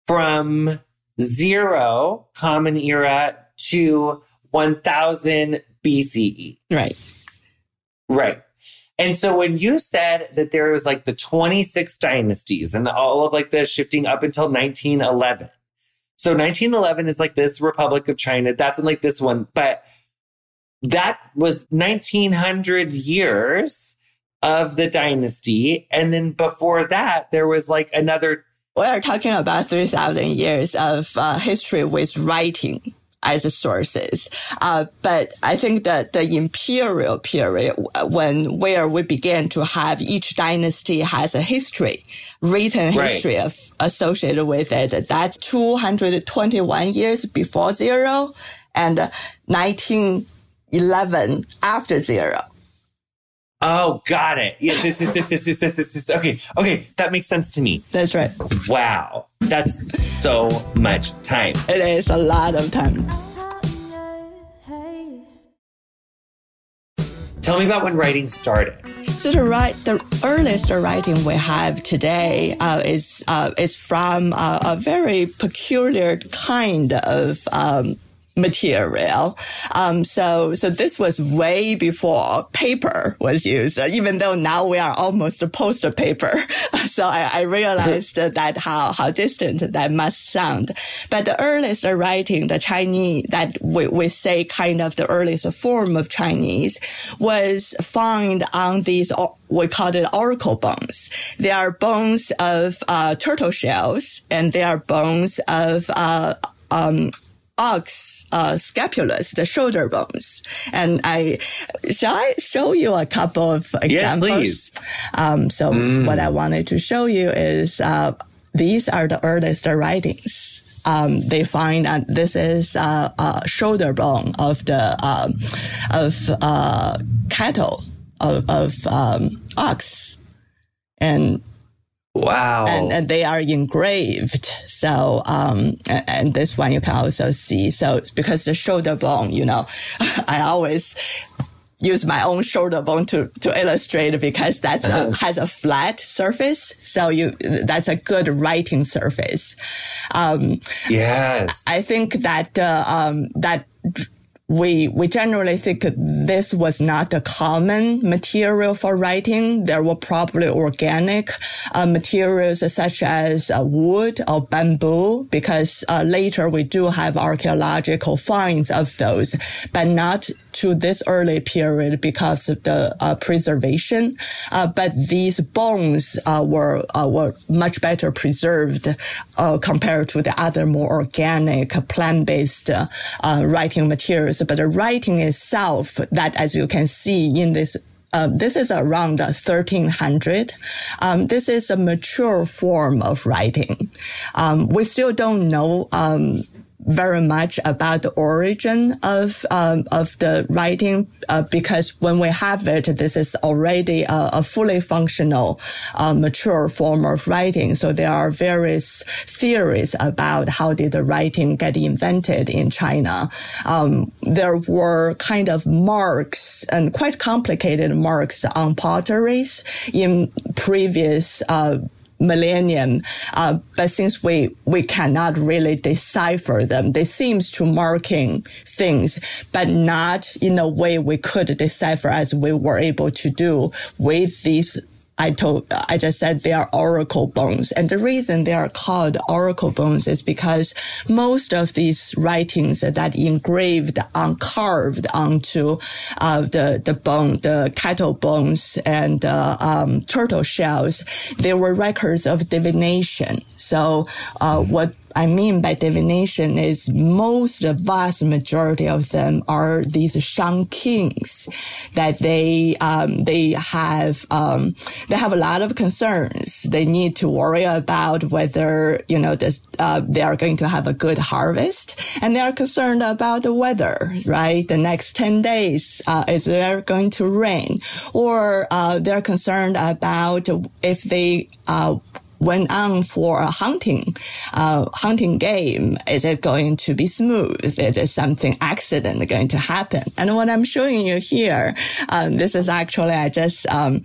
[0.08, 0.80] from
[1.22, 6.60] zero common era to 1000 BCE.
[6.72, 7.26] Right.
[8.08, 8.42] Right.
[8.98, 13.34] And so when you said that there was like the 26 dynasties and all of
[13.34, 15.50] like the shifting up until 1911.
[16.16, 18.54] So 1911 is like this Republic of China.
[18.54, 19.84] That's in like this one, but
[20.82, 23.96] that was 1900 years
[24.42, 25.88] of the dynasty.
[25.92, 28.46] And then before that, there was like another.
[28.76, 34.30] We're talking about 3,000 years of uh, history with writing as sources.
[34.62, 40.36] Uh, but I think that the imperial period, when where we began to have each
[40.36, 42.06] dynasty has a history,
[42.42, 43.46] written history right.
[43.46, 48.34] of, associated with it, that's 221 years before zero
[48.74, 49.00] and
[49.48, 52.40] 1911 after zero.
[53.62, 54.56] Oh, got it.
[54.60, 56.10] Yes, this, this, this, this, this, this, this, this.
[56.10, 57.80] Okay, okay, that makes sense to me.
[57.92, 58.32] That's right.
[58.70, 61.56] Wow, that's so much time.
[61.68, 63.06] It is a lot of time.
[67.42, 68.78] Tell me about when writing started.
[69.08, 74.60] So the right, the earliest writing we have today uh, is uh, is from uh,
[74.64, 77.98] a very peculiar kind of um,
[78.42, 79.38] material.
[79.72, 84.96] Um, so, so this was way before paper was used, even though now we are
[84.98, 86.32] almost a post paper.
[86.88, 90.72] so I, I realized that how, how distant that must sound.
[91.10, 95.96] But the earliest writing, the Chinese, that we, we say kind of the earliest form
[95.96, 96.80] of Chinese
[97.20, 99.12] was found on these,
[99.50, 101.10] we call it oracle bones.
[101.38, 106.36] They are bones of, uh, turtle shells and they are bones of, uh,
[106.72, 107.12] um,
[107.58, 110.44] ox uh, scapulus, the shoulder bones.
[110.72, 111.38] And I
[111.90, 114.30] shall I show you a couple of examples?
[114.30, 114.72] Yes, please.
[115.18, 116.06] Um, so mm.
[116.06, 118.14] what I wanted to show you is uh,
[118.54, 120.82] these are the earliest writings.
[120.86, 125.34] Um, they find that this is uh, a shoulder bone of the um,
[125.94, 126.98] of uh,
[127.30, 127.84] cattle
[128.22, 130.18] of, of um, ox,
[131.00, 131.42] and
[132.16, 132.66] Wow.
[132.68, 134.52] And, and, they are engraved.
[134.68, 137.70] So, um, and, and, this one you can also see.
[137.70, 139.68] So because the shoulder bone, you know,
[140.28, 140.96] I always
[141.80, 146.74] use my own shoulder bone to, to illustrate because that's a, has a flat surface.
[146.84, 149.56] So you, that's a good writing surface.
[150.12, 151.64] Um, yes.
[151.68, 153.66] I think that, uh, um, that
[154.50, 159.66] we we generally think this was not a common material for writing.
[159.66, 161.30] There were probably organic
[161.76, 168.18] uh, materials such as uh, wood or bamboo, because uh, later we do have archaeological
[168.18, 169.36] finds of those,
[169.72, 170.30] but not
[170.60, 174.16] to this early period because of the uh, preservation.
[174.52, 178.96] Uh, but these bones uh, were were much better preserved
[179.62, 182.70] compared to the other more organic plant based
[183.24, 187.78] writing materials but the writing itself, that as you can see in this
[188.12, 190.54] uh, this is around 1300.
[191.00, 193.92] Um, this is a mature form of writing.
[194.34, 196.42] Um, we still don't know um,
[196.82, 202.68] very much about the origin of um, of the writing uh, because when we have
[202.68, 205.60] it, this is already a, a fully functional,
[205.96, 207.76] uh, mature form of writing.
[207.76, 213.30] So there are various theories about how did the writing get invented in China.
[213.66, 219.64] Um, there were kind of marks and quite complicated marks on potteries
[219.94, 221.80] in previous uh,
[222.20, 223.02] millennium.
[223.34, 229.20] Uh, but since we, we cannot really decipher them, they seems to marking things,
[229.52, 234.44] but not in a way we could decipher as we were able to do with
[234.44, 234.78] these
[235.20, 237.74] I told, I just said they are oracle bones.
[237.74, 240.74] And the reason they are called oracle bones is because
[241.10, 245.78] most of these writings that engraved on carved onto
[246.22, 251.04] uh, the, the bone, the cattle bones and uh, um, turtle shells,
[251.40, 253.40] they were records of divination.
[253.60, 254.08] So
[254.42, 260.22] uh, what I mean by divination is most, the vast majority of them are these
[260.24, 261.50] Shang kings
[261.94, 264.76] that they, um, they have, um,
[265.08, 266.64] they have a lot of concerns.
[266.64, 270.88] They need to worry about whether, you know, this, uh, they are going to have
[270.88, 274.68] a good harvest and they are concerned about the weather, right?
[274.68, 277.78] The next 10 days, uh, is there going to rain
[278.14, 280.48] or, uh, they're concerned about
[280.84, 281.98] if they, uh,
[282.40, 284.14] went on for a hunting,
[284.54, 285.98] uh, hunting game.
[286.10, 287.58] Is it going to be smooth?
[287.80, 290.04] Is something accident going to happen?
[290.18, 291.76] And what I'm showing you here,
[292.10, 294.04] um, this is actually, I just, um,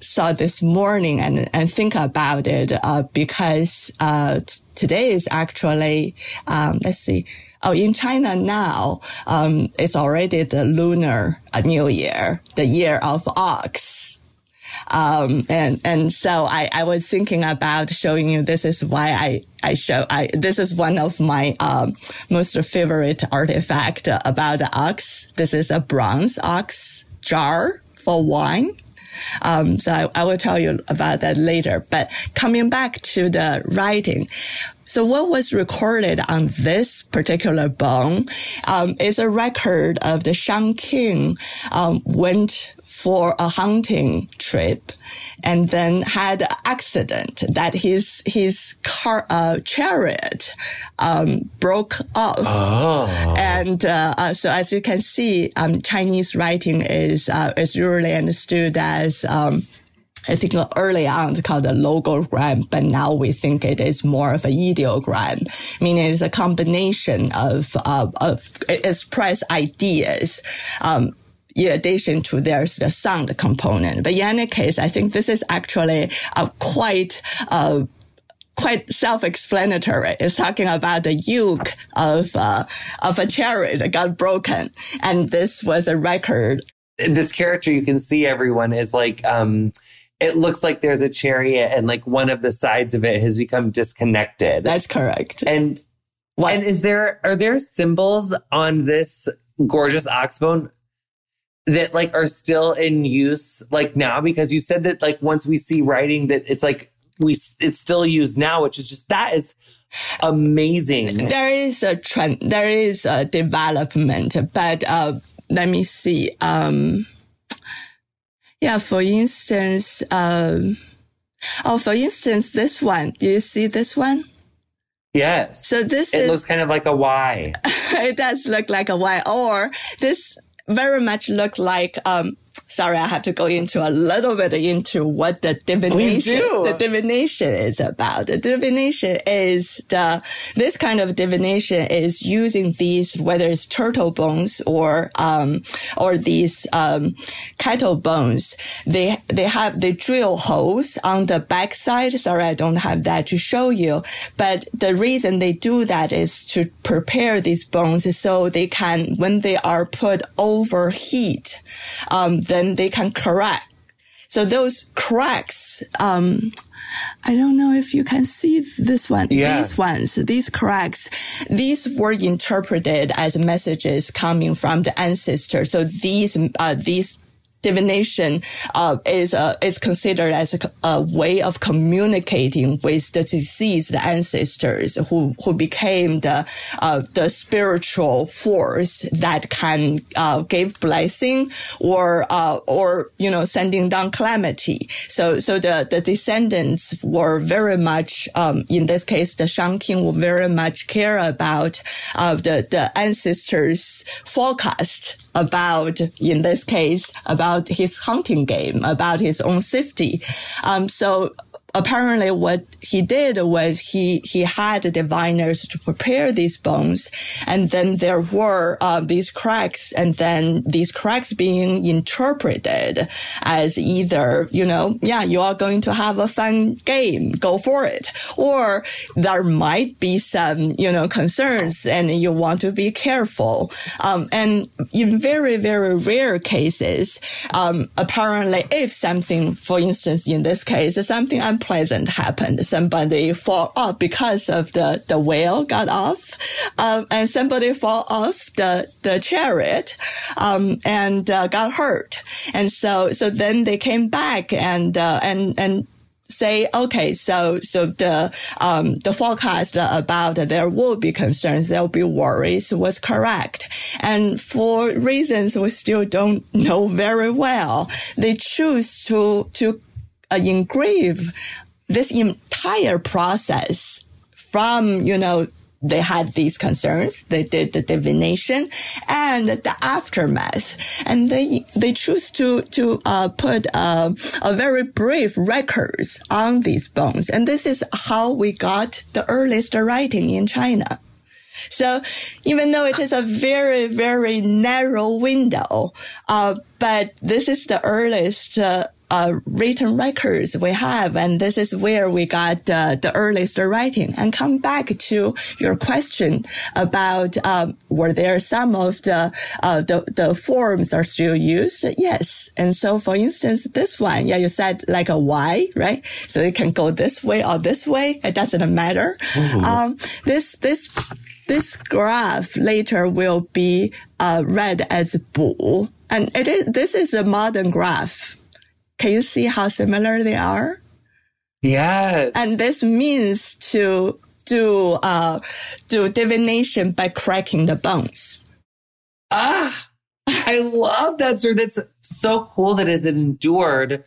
[0.00, 6.14] saw this morning and, and think about it, uh, because, uh, t- today is actually,
[6.46, 7.26] um, let's see,
[7.64, 13.22] Oh, in China now, um, it's already the lunar uh, new year, the year of
[13.36, 14.11] ox.
[14.90, 19.42] Um, and, and so I, I was thinking about showing you this is why I,
[19.62, 21.94] I show, I, this is one of my, um,
[22.30, 25.30] most favorite artifact about the ox.
[25.36, 28.72] This is a bronze ox jar for wine.
[29.42, 31.84] Um, so I, I, will tell you about that later.
[31.90, 34.28] But coming back to the writing,
[34.92, 38.26] so what was recorded on this particular bone
[38.68, 41.38] um, is a record of the Shang King
[41.70, 44.92] um, went for a hunting trip
[45.42, 50.52] and then had an accident that his his car uh, chariot
[50.98, 53.34] um, broke off oh.
[53.38, 58.12] and uh, uh, so as you can see um, Chinese writing is uh, is usually
[58.12, 59.62] understood as um,
[60.28, 64.34] I think early on it's called a logogram, but now we think it is more
[64.34, 65.46] of an ideogram,
[65.80, 70.40] meaning it's a combination of, uh, of express ideas.
[70.80, 71.14] Um,
[71.54, 74.04] in addition to there's the sound component.
[74.04, 77.84] But in any case, I think this is actually a quite, uh,
[78.56, 80.16] quite self-explanatory.
[80.20, 82.64] It's talking about the yoke of uh,
[83.02, 84.70] of a chariot that got broken,
[85.02, 86.60] and this was a record.
[86.98, 89.72] This character you can see everyone is like um
[90.22, 93.36] it looks like there's a chariot and like one of the sides of it has
[93.36, 94.64] become disconnected.
[94.64, 95.42] That's correct.
[95.46, 95.82] And
[96.36, 96.54] what?
[96.54, 99.28] and is there are there symbols on this
[99.66, 100.70] gorgeous oxbone
[101.66, 105.58] that like are still in use like now because you said that like once we
[105.58, 109.54] see writing that it's like we it's still used now which is just that is
[110.20, 115.12] amazing there is a trend there is a development but uh
[115.50, 117.06] let me see um
[118.62, 120.78] yeah for instance um
[121.66, 124.24] oh for instance this one do you see this one
[125.14, 125.66] Yes.
[125.66, 127.52] So this it is, looks kind of like a Y.
[127.64, 130.38] it does look like a Y, or this
[130.68, 132.36] very much look like um,
[132.72, 137.54] sorry, I have to go into a little bit into what the divination, the divination
[137.54, 138.26] is about.
[138.28, 140.22] The divination is the,
[140.56, 145.62] this kind of divination is using these, whether it's turtle bones or, um,
[145.96, 147.14] or these, um,
[147.58, 148.56] cattle bones.
[148.86, 152.18] They, they have, they drill holes on the backside.
[152.18, 154.02] Sorry, I don't have that to show you.
[154.36, 159.40] But the reason they do that is to prepare these bones so they can, when
[159.40, 161.62] they are put over heat,
[162.10, 163.68] um, then they can crack.
[164.28, 166.52] So those cracks, um,
[167.24, 169.28] I don't know if you can see this one.
[169.30, 169.58] Yeah.
[169.58, 171.10] These ones, these cracks,
[171.50, 175.70] these were interpreted as messages coming from the ancestors.
[175.70, 177.18] So these, uh, these
[177.62, 178.42] divination
[178.74, 184.96] uh, is uh, is considered as a, a, way of communicating with the deceased ancestors
[185.08, 186.46] who who became the
[186.80, 191.50] uh, the spiritual force that can uh, give blessing
[191.80, 194.88] or uh, or you know sending down calamity.
[195.08, 200.04] So so the the descendants were very much um, in this case the Shang King
[200.04, 201.80] will very much care about
[202.16, 209.40] uh, the the ancestors forecast about, in this case, about his hunting game, about his
[209.40, 210.22] own safety.
[210.64, 211.34] Um, so
[211.74, 217.10] apparently what he did was he he had diviners to prepare these bones
[217.46, 223.08] and then there were uh, these cracks and then these cracks being interpreted
[223.42, 227.84] as either you know yeah you are going to have a fun game go for
[227.84, 228.10] it.
[228.36, 228.84] Or
[229.16, 233.70] there might be some you know concerns and you want to be careful.
[234.00, 237.20] Um, and in very very rare cases
[237.54, 242.66] um, apparently if something for instance in this case something unpleasant happened.
[242.66, 246.36] Somebody fall off because of the, the whale got off,
[246.78, 249.96] um, and somebody fall off the, the chariot,
[250.36, 252.22] um, and, uh, got hurt.
[252.52, 255.86] And so, so then they came back and, uh, and, and,
[256.28, 261.88] say, okay, so so the um, the forecast about there will be concerns, there will
[261.88, 263.68] be worries was correct,
[264.00, 269.78] and for reasons we still don't know very well, they choose to to
[270.36, 271.32] engrave
[271.88, 274.04] this entire process
[274.34, 275.46] from, you know,
[275.82, 277.24] they had these concerns.
[277.24, 278.68] They did the divination
[279.08, 280.76] and the aftermath,
[281.06, 284.12] and they they choose to to uh, put uh,
[284.42, 289.74] a very brief records on these bones, and this is how we got the earliest
[289.74, 291.00] writing in China.
[291.68, 292.00] So
[292.44, 295.92] even though it is a very very narrow window,
[296.28, 298.56] uh, but this is the earliest
[299.12, 304.14] uh, written records we have, and this is where we got uh, the earliest writing.
[304.16, 306.44] And come back to your question
[306.74, 309.30] about um, were there some of the,
[309.62, 311.84] uh, the the forms are still used?
[311.98, 312.50] Yes.
[312.56, 316.04] And so, for instance, this one, yeah, you said like a Y, right?
[316.26, 318.18] So it can go this way or this way.
[318.24, 319.18] It doesn't matter.
[319.62, 320.88] Um, this this
[321.48, 325.88] this graph later will be uh, read as Bu.
[326.08, 328.36] And it is, this is a modern graph
[329.02, 330.76] can you see how similar they are?
[331.60, 332.34] Yes.
[332.36, 335.40] And this means to do uh,
[335.88, 338.48] do divination by cracking the bones.
[339.32, 339.88] Ah,
[340.28, 341.52] I love that, sir.
[341.52, 344.04] That's so cool that it's endured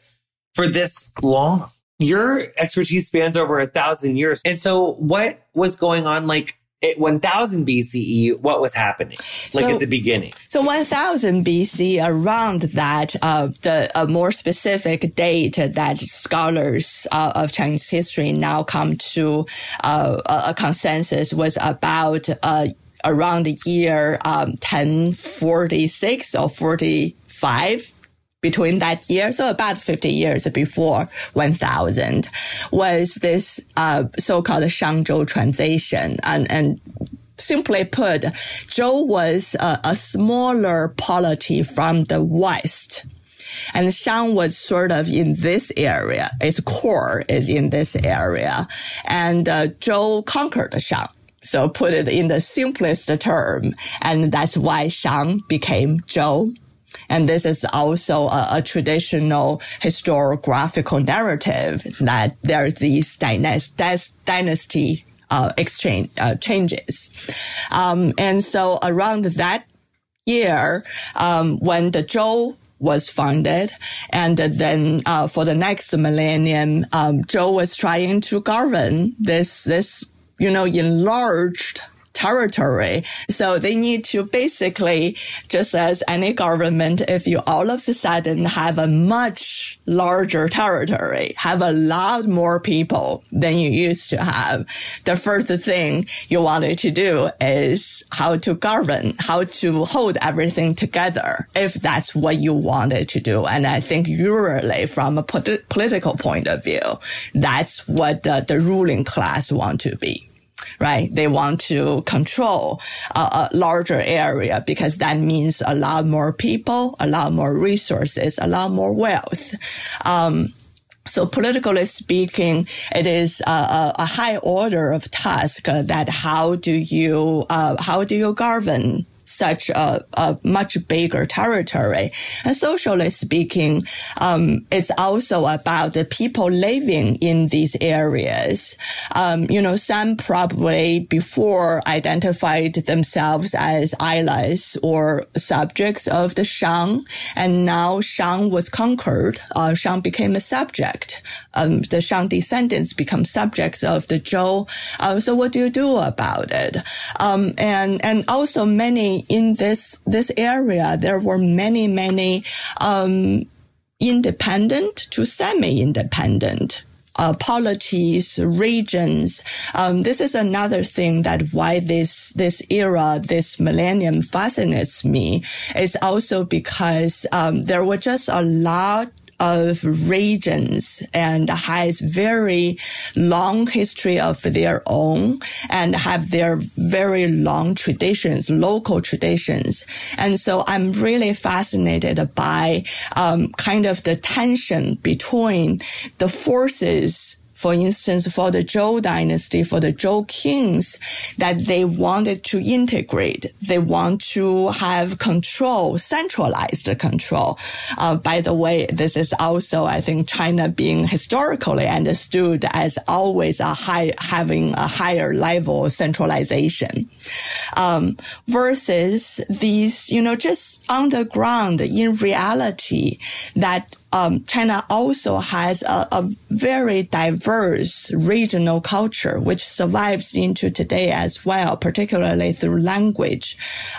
[0.54, 1.68] for this long.
[2.00, 4.42] Your expertise spans over a thousand years.
[4.46, 6.58] And so what was going on like
[6.98, 9.18] 1000 BCE, what was happening?
[9.54, 10.34] Like so, at the beginning?
[10.50, 17.52] So 1000 BC, around that, uh, the a more specific date that scholars uh, of
[17.52, 19.46] Chinese history now come to
[19.84, 22.68] uh, a consensus was about uh,
[23.04, 27.95] around the year um, 1046 or 45
[28.46, 32.30] between that year, so about 50 years before 1000,
[32.72, 36.18] was this uh, so-called Shangzhou transition.
[36.22, 36.80] And, and
[37.40, 38.22] simply put,
[38.70, 43.08] Zhou was a, a smaller polity from the west.
[43.74, 46.30] And Shang was sort of in this area.
[46.40, 48.68] Its core is in this area.
[49.06, 51.08] And uh, Zhou conquered Shang.
[51.42, 53.74] So put it in the simplest term.
[54.04, 56.56] And that's why Shang became Zhou.
[57.10, 65.06] And this is also a, a traditional historiographical narrative that there are these dynast- dynasty
[65.30, 67.12] uh, exchange uh, changes.
[67.72, 69.66] Um, and so around that
[70.26, 70.84] year,
[71.16, 73.72] um, when the Zhou was founded,
[74.10, 80.06] and then uh, for the next millennium, um, Zhou was trying to govern this this
[80.40, 81.82] you know enlarged
[82.16, 83.04] territory.
[83.30, 88.46] So they need to basically, just as any government, if you all of a sudden
[88.46, 94.66] have a much larger territory, have a lot more people than you used to have,
[95.06, 100.74] the first thing you wanted to do is how to govern, how to hold everything
[100.74, 103.46] together, if that's what you wanted to do.
[103.46, 106.82] And I think usually from a political point of view,
[107.34, 110.30] that's what the, the ruling class want to be
[110.80, 111.10] right?
[111.14, 112.82] They want to control
[113.16, 118.40] a, a larger area because that means a lot more people, a lot more resources,
[118.42, 119.54] a lot more wealth.
[120.06, 120.54] Um,
[121.08, 127.46] so politically speaking, it is a, a, high order of task that how do you
[127.50, 132.12] uh, how do you govern such a, a much bigger territory.
[132.44, 133.84] And socially speaking,
[134.22, 138.78] um, it's also about the people living in these areas.
[139.14, 147.06] Um, you know, some probably before identified themselves as islands or subjects of the Shang,
[147.36, 149.40] and now Shang was conquered.
[149.56, 151.22] Uh, Shang became a subject.
[151.54, 154.70] Um, the Shang descendants become subjects of the Zhou.
[155.00, 156.78] Uh, so what do you do about it?
[157.20, 162.44] Um, and and also many in this this area, there were many many
[162.82, 163.46] um,
[164.00, 166.84] independent to semi-independent
[167.18, 169.44] uh, polities, regions.
[169.74, 175.44] Um, this is another thing that why this this era, this millennium fascinates me.
[175.76, 182.78] Is also because um, there were just a lot of regions and has very
[183.16, 189.86] long history of their own and have their very long traditions, local traditions.
[190.18, 195.80] And so I'm really fascinated by um, kind of the tension between
[196.20, 201.00] the forces for instance, for the Zhou dynasty, for the Zhou kings,
[201.40, 203.48] that they wanted to integrate.
[203.60, 207.58] They want to have control, centralized control.
[207.98, 213.60] Uh, by the way, this is also, I think, China being historically understood as always
[213.60, 217.10] a high, having a higher level of centralization.
[217.76, 223.18] Um, versus these, you know, just on the ground in reality
[223.56, 231.12] that um, China also has a, a, very diverse regional culture, which survives into today
[231.12, 233.58] as well, particularly through language.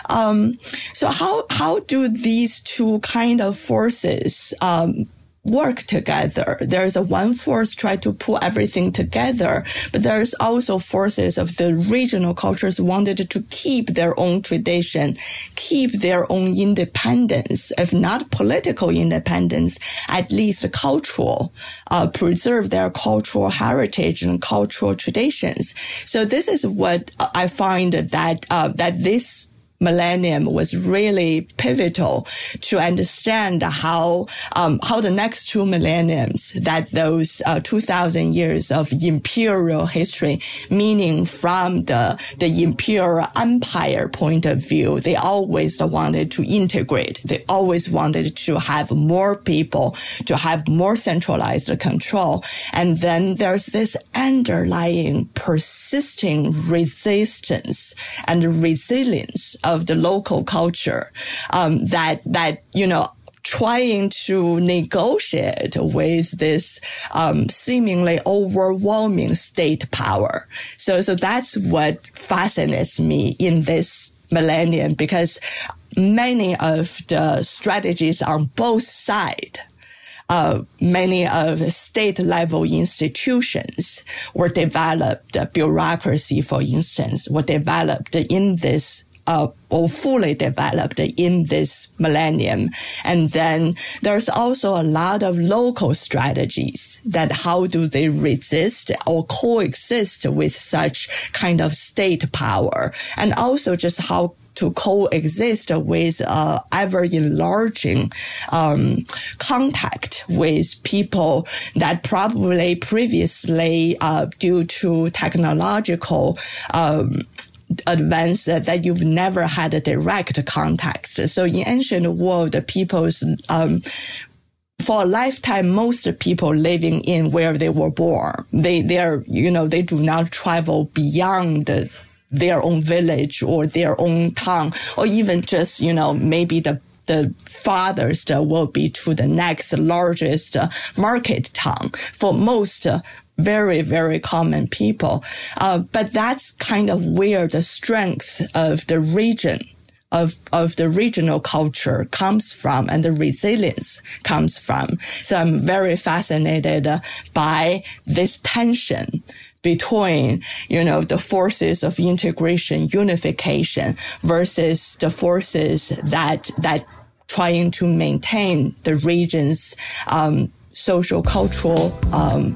[0.09, 0.57] Um,
[0.95, 5.05] so how how do these two kind of forces um,
[5.47, 6.57] work together.
[6.61, 11.75] There's a one force try to pull everything together, but there's also forces of the
[11.75, 15.15] regional cultures wanted to keep their own tradition,
[15.55, 19.79] keep their own independence, if not political independence,
[20.09, 21.53] at least cultural,
[21.91, 25.73] uh, preserve their cultural heritage and cultural traditions.
[26.05, 29.46] So this is what I find that, uh, that this
[29.79, 32.27] millennium was really pivotal
[32.61, 38.91] to understand how um, how the next two millenniums that those uh, 2000 years of
[39.01, 46.43] imperial history meaning from the the imperial empire point of view they always wanted to
[46.43, 47.21] integrate.
[47.23, 49.91] They always wanted to have more people
[50.25, 52.43] to have more centralized control.
[52.73, 57.95] And then there's this underlying persisting resistance
[58.27, 61.11] and resilience of the local culture
[61.51, 63.11] um, that that you know
[63.43, 66.81] trying to negotiate with this
[67.13, 70.47] um, seemingly overwhelming state power.
[70.77, 75.39] So so that's what fascinates me in this millennium because
[75.95, 79.59] many of the strategies on both sides
[80.29, 84.03] uh, many of state level institutions
[84.33, 91.89] were developed, bureaucracy, for instance, were developed in this uh, or fully developed in this
[91.99, 92.69] millennium.
[93.03, 99.25] And then there's also a lot of local strategies that how do they resist or
[99.25, 106.59] coexist with such kind of state power and also just how to coexist with uh,
[106.71, 108.11] ever enlarging
[108.51, 109.05] um,
[109.37, 116.39] contact with people that probably previously, uh, due to technological
[116.73, 117.21] um,
[117.85, 121.07] advance that you've never had a direct contact.
[121.29, 123.81] So in ancient world, the people's um,
[124.81, 129.67] for a lifetime, most people living in where they were born, they, they're, you know,
[129.67, 131.91] they do not travel beyond the,
[132.29, 137.33] their own village or their own town, or even just, you know, maybe the the
[137.45, 140.57] farthest will be to the next largest
[140.97, 141.89] market town.
[142.11, 142.85] For most
[143.37, 145.23] very, very common people.
[145.59, 149.59] Uh, but that's kind of where the strength of the region
[150.11, 154.97] of, of the regional culture comes from and the resilience comes from.
[155.23, 156.99] So I'm very fascinated uh,
[157.33, 159.23] by this tension
[159.63, 166.85] between, you know, the forces of integration, unification versus the forces that, that
[167.27, 169.75] trying to maintain the region's,
[170.07, 172.55] um, social cultural, um,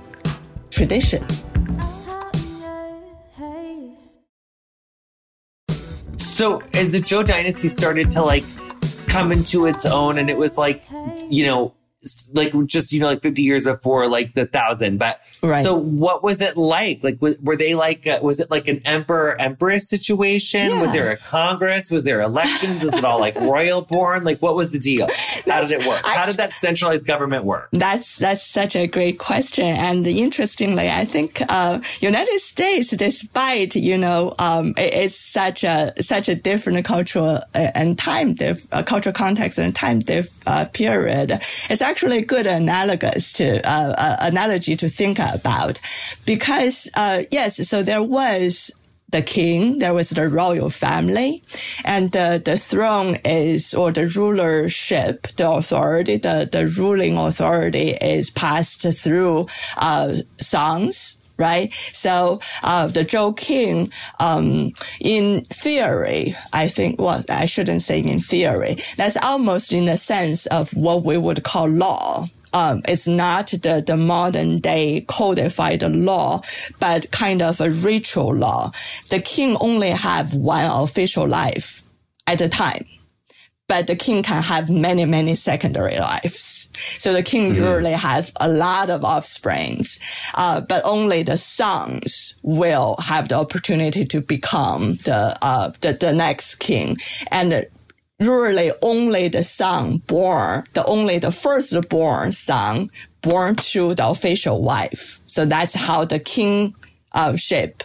[0.72, 1.24] tradition.
[6.18, 8.44] So as the Zhou dynasty started to like
[9.08, 10.84] come into its own and it was like,
[11.30, 11.76] you know,
[12.34, 15.64] like just you know like 50 years before like the thousand but right.
[15.64, 18.82] so what was it like like was, were they like uh, was it like an
[18.86, 20.82] emperor empress situation yeah.
[20.82, 24.56] was there a congress was there elections was it all like royal born like what
[24.56, 25.08] was the deal
[25.48, 26.02] how did it work?
[26.06, 27.70] How did that centralized government work?
[27.72, 29.66] That's that's such a great question.
[29.66, 35.94] And interestingly i think uh, united states despite you know um, it, it's such a
[36.00, 40.66] such a different cultural uh, and time diff, uh, cultural context and time diff, uh,
[40.66, 41.32] period
[41.70, 45.80] it's actually a good analogous to uh, uh, analogy to think about.
[46.26, 48.72] Because uh, yes, so there was
[49.12, 51.44] the king, there was the royal family,
[51.86, 58.30] and the, the throne is, or the rulership, the authority, the, the ruling authority is
[58.30, 59.48] passed through,
[59.78, 61.74] uh, sons, right?
[61.94, 68.22] So uh, the Zhou King, um, in theory, I think, well, I shouldn't say in
[68.22, 72.28] theory, that's almost in the sense of what we would call law.
[72.54, 76.42] Um, it's not the, the modern day codified law,
[76.80, 78.72] but kind of a ritual law.
[79.10, 81.84] The king only have one official life
[82.28, 82.86] at a time
[83.72, 86.68] but the king can have many, many secondary lives.
[87.00, 87.64] So the king mm-hmm.
[87.64, 89.98] usually has a lot of offsprings,
[90.36, 96.12] uh, but only the sons will have the opportunity to become the, uh, the, the
[96.12, 96.98] next king.
[97.32, 97.66] And
[98.22, 102.90] usually only the son born, the only the firstborn son
[103.22, 105.20] born to the official wife.
[105.26, 106.76] So that's how the king
[107.14, 107.84] uh, ship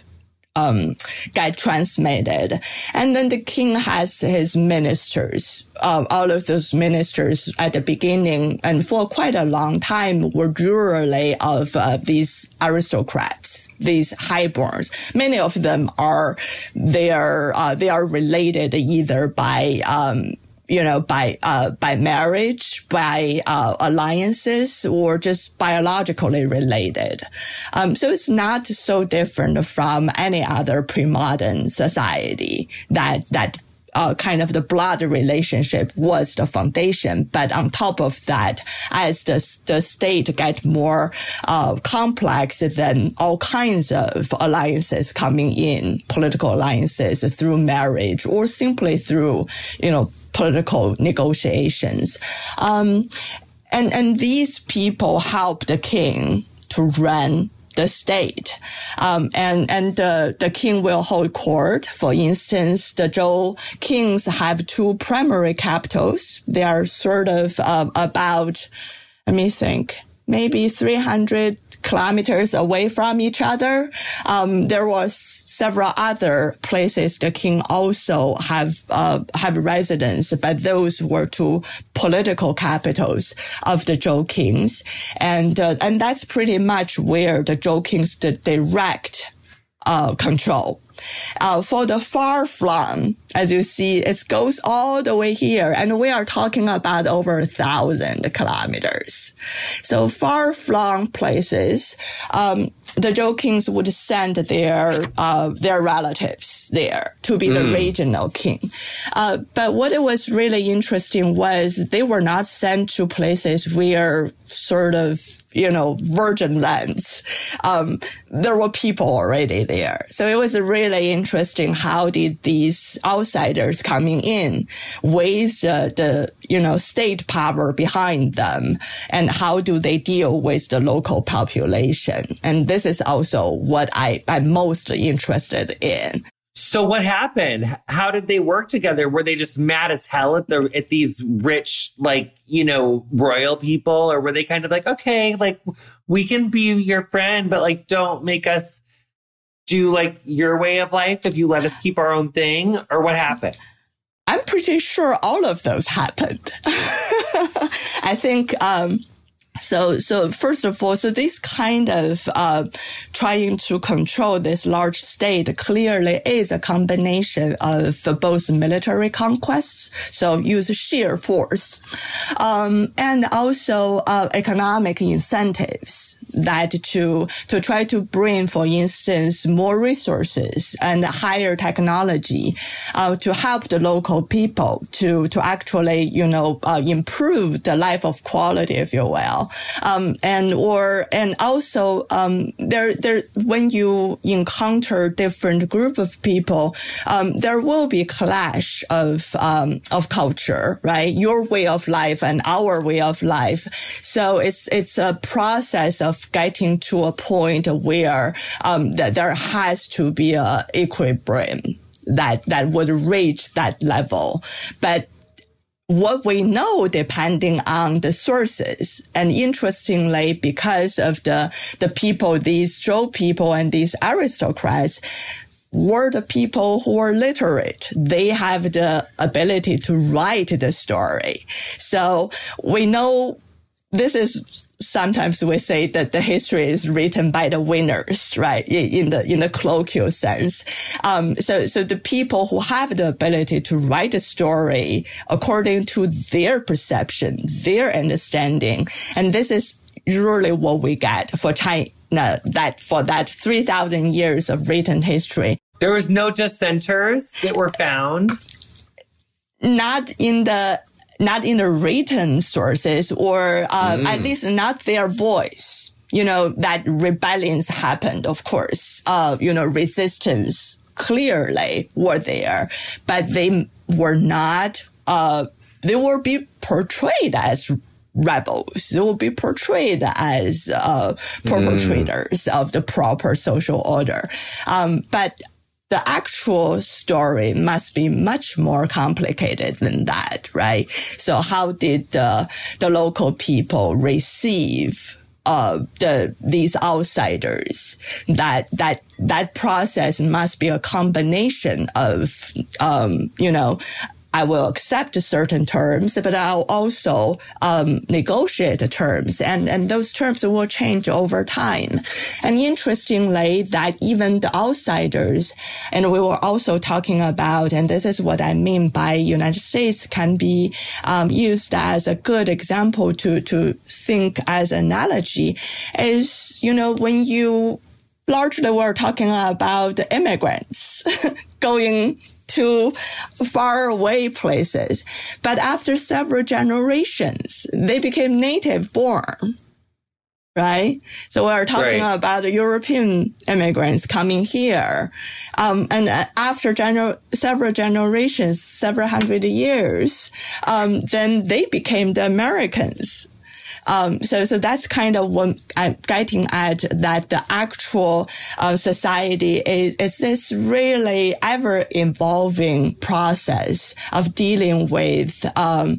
[0.57, 0.96] um,
[1.34, 2.61] get transmitted.
[2.94, 5.68] And then the king has his ministers.
[5.80, 10.48] Uh, all of those ministers at the beginning and for quite a long time were
[10.48, 15.14] rurally of uh, these aristocrats, these highborns.
[15.14, 16.36] Many of them are
[16.74, 20.32] they are uh, they are related either by um,
[20.68, 27.22] you know, by, uh, by marriage, by, uh, alliances or just biologically related.
[27.72, 33.58] Um, so it's not so different from any other pre-modern society that, that
[33.96, 37.24] uh, kind of the blood relationship was the foundation.
[37.24, 38.60] But on top of that,
[38.90, 41.12] as the, the state get more
[41.48, 48.98] uh, complex, then all kinds of alliances coming in, political alliances through marriage or simply
[48.98, 49.46] through,
[49.82, 52.18] you know, political negotiations.
[52.59, 53.09] Um,
[53.72, 58.59] and, and these people help the king to run the state.
[58.99, 61.87] Um, and, and the, the king will hold court.
[61.87, 66.43] For instance, the Zhou kings have two primary capitals.
[66.47, 68.68] They are sort of uh, about,
[69.26, 73.91] let me think, maybe 300 kilometers away from each other.
[74.26, 75.14] Um, there was
[75.57, 81.62] several other places the king also have uh, have residence, but those were two
[81.94, 84.82] political capitals of the Zhou kings,
[85.18, 89.32] and uh, and that's pretty much where the Zhou kings the direct
[89.86, 90.82] uh, control.
[91.40, 95.98] Uh, for the far flung, as you see, it goes all the way here, and
[95.98, 99.34] we are talking about over a thousand kilometers.
[99.82, 101.96] So far flung places,
[102.30, 107.74] um, the Zhou kings would send their uh, their relatives there to be the mm.
[107.74, 108.70] regional king.
[109.12, 114.32] Uh, but what it was really interesting was they were not sent to places where
[114.47, 115.20] sort of
[115.57, 117.22] you know, virgin lands.
[117.64, 117.98] Um,
[118.30, 120.04] there were people already there.
[120.09, 121.74] So it was really interesting.
[121.74, 124.66] How did these outsiders coming in
[125.02, 128.76] with the, you know, state power behind them
[129.11, 132.26] and how do they deal with the local population?
[132.44, 136.24] And this is also what I, I'm most interested in.
[136.77, 137.79] So what happened?
[137.89, 139.09] How did they work together?
[139.09, 143.57] Were they just mad as hell at the at these rich, like you know, royal
[143.57, 145.59] people, or were they kind of like, okay, like
[146.07, 148.83] we can be your friend, but like don't make us
[149.66, 153.01] do like your way of life if you let us keep our own thing, or
[153.01, 153.57] what happened?
[154.27, 156.53] I'm pretty sure all of those happened.
[156.66, 159.01] I think um,
[159.61, 162.64] so, so first of all, so this kind of uh,
[163.12, 170.38] trying to control this large state clearly is a combination of both military conquests, so
[170.38, 171.80] use sheer force,
[172.38, 179.80] um, and also uh, economic incentives that to to try to bring, for instance, more
[179.80, 182.54] resources and higher technology
[182.94, 188.04] uh, to help the local people to to actually you know uh, improve the life
[188.04, 189.45] of quality, if you will.
[189.82, 196.74] Um, and or and also um, there there when you encounter different group of people,
[197.07, 201.12] um, there will be clash of um, of culture, right?
[201.12, 203.72] Your way of life and our way of life.
[204.03, 208.34] So it's it's a process of getting to a point where
[208.64, 211.61] um, that there has to be a equilibrium
[212.07, 214.42] that that would reach that level,
[214.80, 215.09] but
[215.89, 219.07] what we know depending on the sources.
[219.14, 225.01] And interestingly, because of the, the people, these Zhou people and these aristocrats,
[225.72, 227.91] were the people who were literate.
[227.95, 231.45] They have the ability to write the story.
[231.76, 232.30] So
[232.62, 233.39] we know
[233.91, 238.66] this is sometimes we say that the history is written by the winners, right?
[238.68, 240.64] In the, in the colloquial sense.
[241.05, 246.07] Um, so, so the people who have the ability to write a story according to
[246.07, 248.87] their perception, their understanding.
[249.14, 254.68] And this is usually what we get for China, that for that 3000 years of
[254.68, 255.59] written history.
[255.81, 258.33] There was no dissenters that were found.
[259.61, 260.81] Not in the
[261.18, 264.04] not in the written sources or uh, mm.
[264.04, 265.92] at least not their voice.
[266.12, 269.02] You know, that rebellions happened, of course.
[269.06, 272.70] Uh, you know, resistance clearly were there,
[273.06, 275.46] but they were not, uh,
[275.82, 277.70] they will be portrayed as
[278.14, 278.88] rebels.
[278.90, 282.60] They will be portrayed as uh, perpetrators mm.
[282.60, 284.28] of the proper social order.
[284.66, 285.40] Um, but
[285.89, 290.91] the actual story must be much more complicated than that, right?
[290.91, 295.16] So how did the, the local people receive
[295.47, 297.97] uh, the these outsiders.
[298.26, 303.78] That that that process must be a combination of um, you know
[304.33, 310.12] I will accept certain terms, but I'll also um, negotiate the terms, and and those
[310.12, 312.01] terms will change over time.
[312.43, 315.55] And interestingly, that even the outsiders,
[315.91, 320.07] and we were also talking about, and this is what I mean by United States
[320.07, 320.74] can be
[321.05, 325.57] um, used as a good example to to think as analogy,
[325.99, 327.81] is you know when you
[328.29, 331.05] largely we're talking about immigrants
[331.61, 332.18] going
[332.49, 335.05] to far away places.
[335.42, 339.57] But after several generations, they became native born.
[340.57, 341.03] Right.
[341.28, 342.14] So we're talking right.
[342.14, 345.12] about European immigrants coming here.
[345.59, 350.30] Um, and after gener- several generations, several hundred years,
[350.66, 353.28] um, then they became the Americans
[353.87, 358.28] um, so, so that's kind of what I'm getting at that the actual
[358.59, 365.99] uh, society is, is this really ever evolving process of dealing with, um,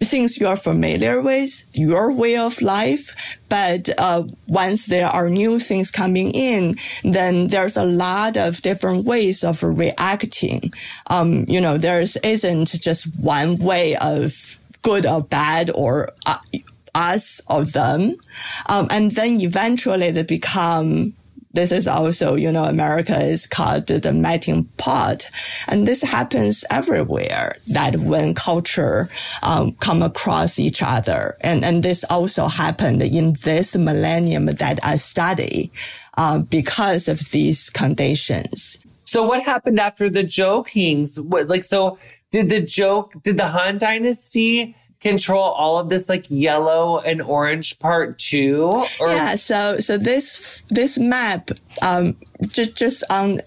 [0.00, 3.36] things you're familiar with, your way of life.
[3.48, 9.04] But uh, once there are new things coming in, then there's a lot of different
[9.04, 10.72] ways of reacting.
[11.08, 16.36] Um, you know, there isn't just one way of good or bad or uh,
[16.94, 18.14] us or them.
[18.66, 21.14] Um, and then eventually they become
[21.52, 25.28] this is also, you know, America is called the melting pot.
[25.66, 29.08] And this happens everywhere that when culture
[29.42, 31.36] um, come across each other.
[31.40, 35.72] And, and this also happened in this millennium that I study
[36.16, 38.78] uh, because of these conditions.
[39.04, 41.18] So what happened after the Zhou kings?
[41.18, 41.98] What, like, so
[42.30, 47.78] did the joke, did the Han dynasty control all of this like yellow and orange
[47.78, 48.70] part too?
[49.00, 49.08] Or?
[49.08, 49.36] Yeah.
[49.36, 51.50] So, so this, this map,
[51.82, 52.16] um,
[52.48, 53.40] just, just on,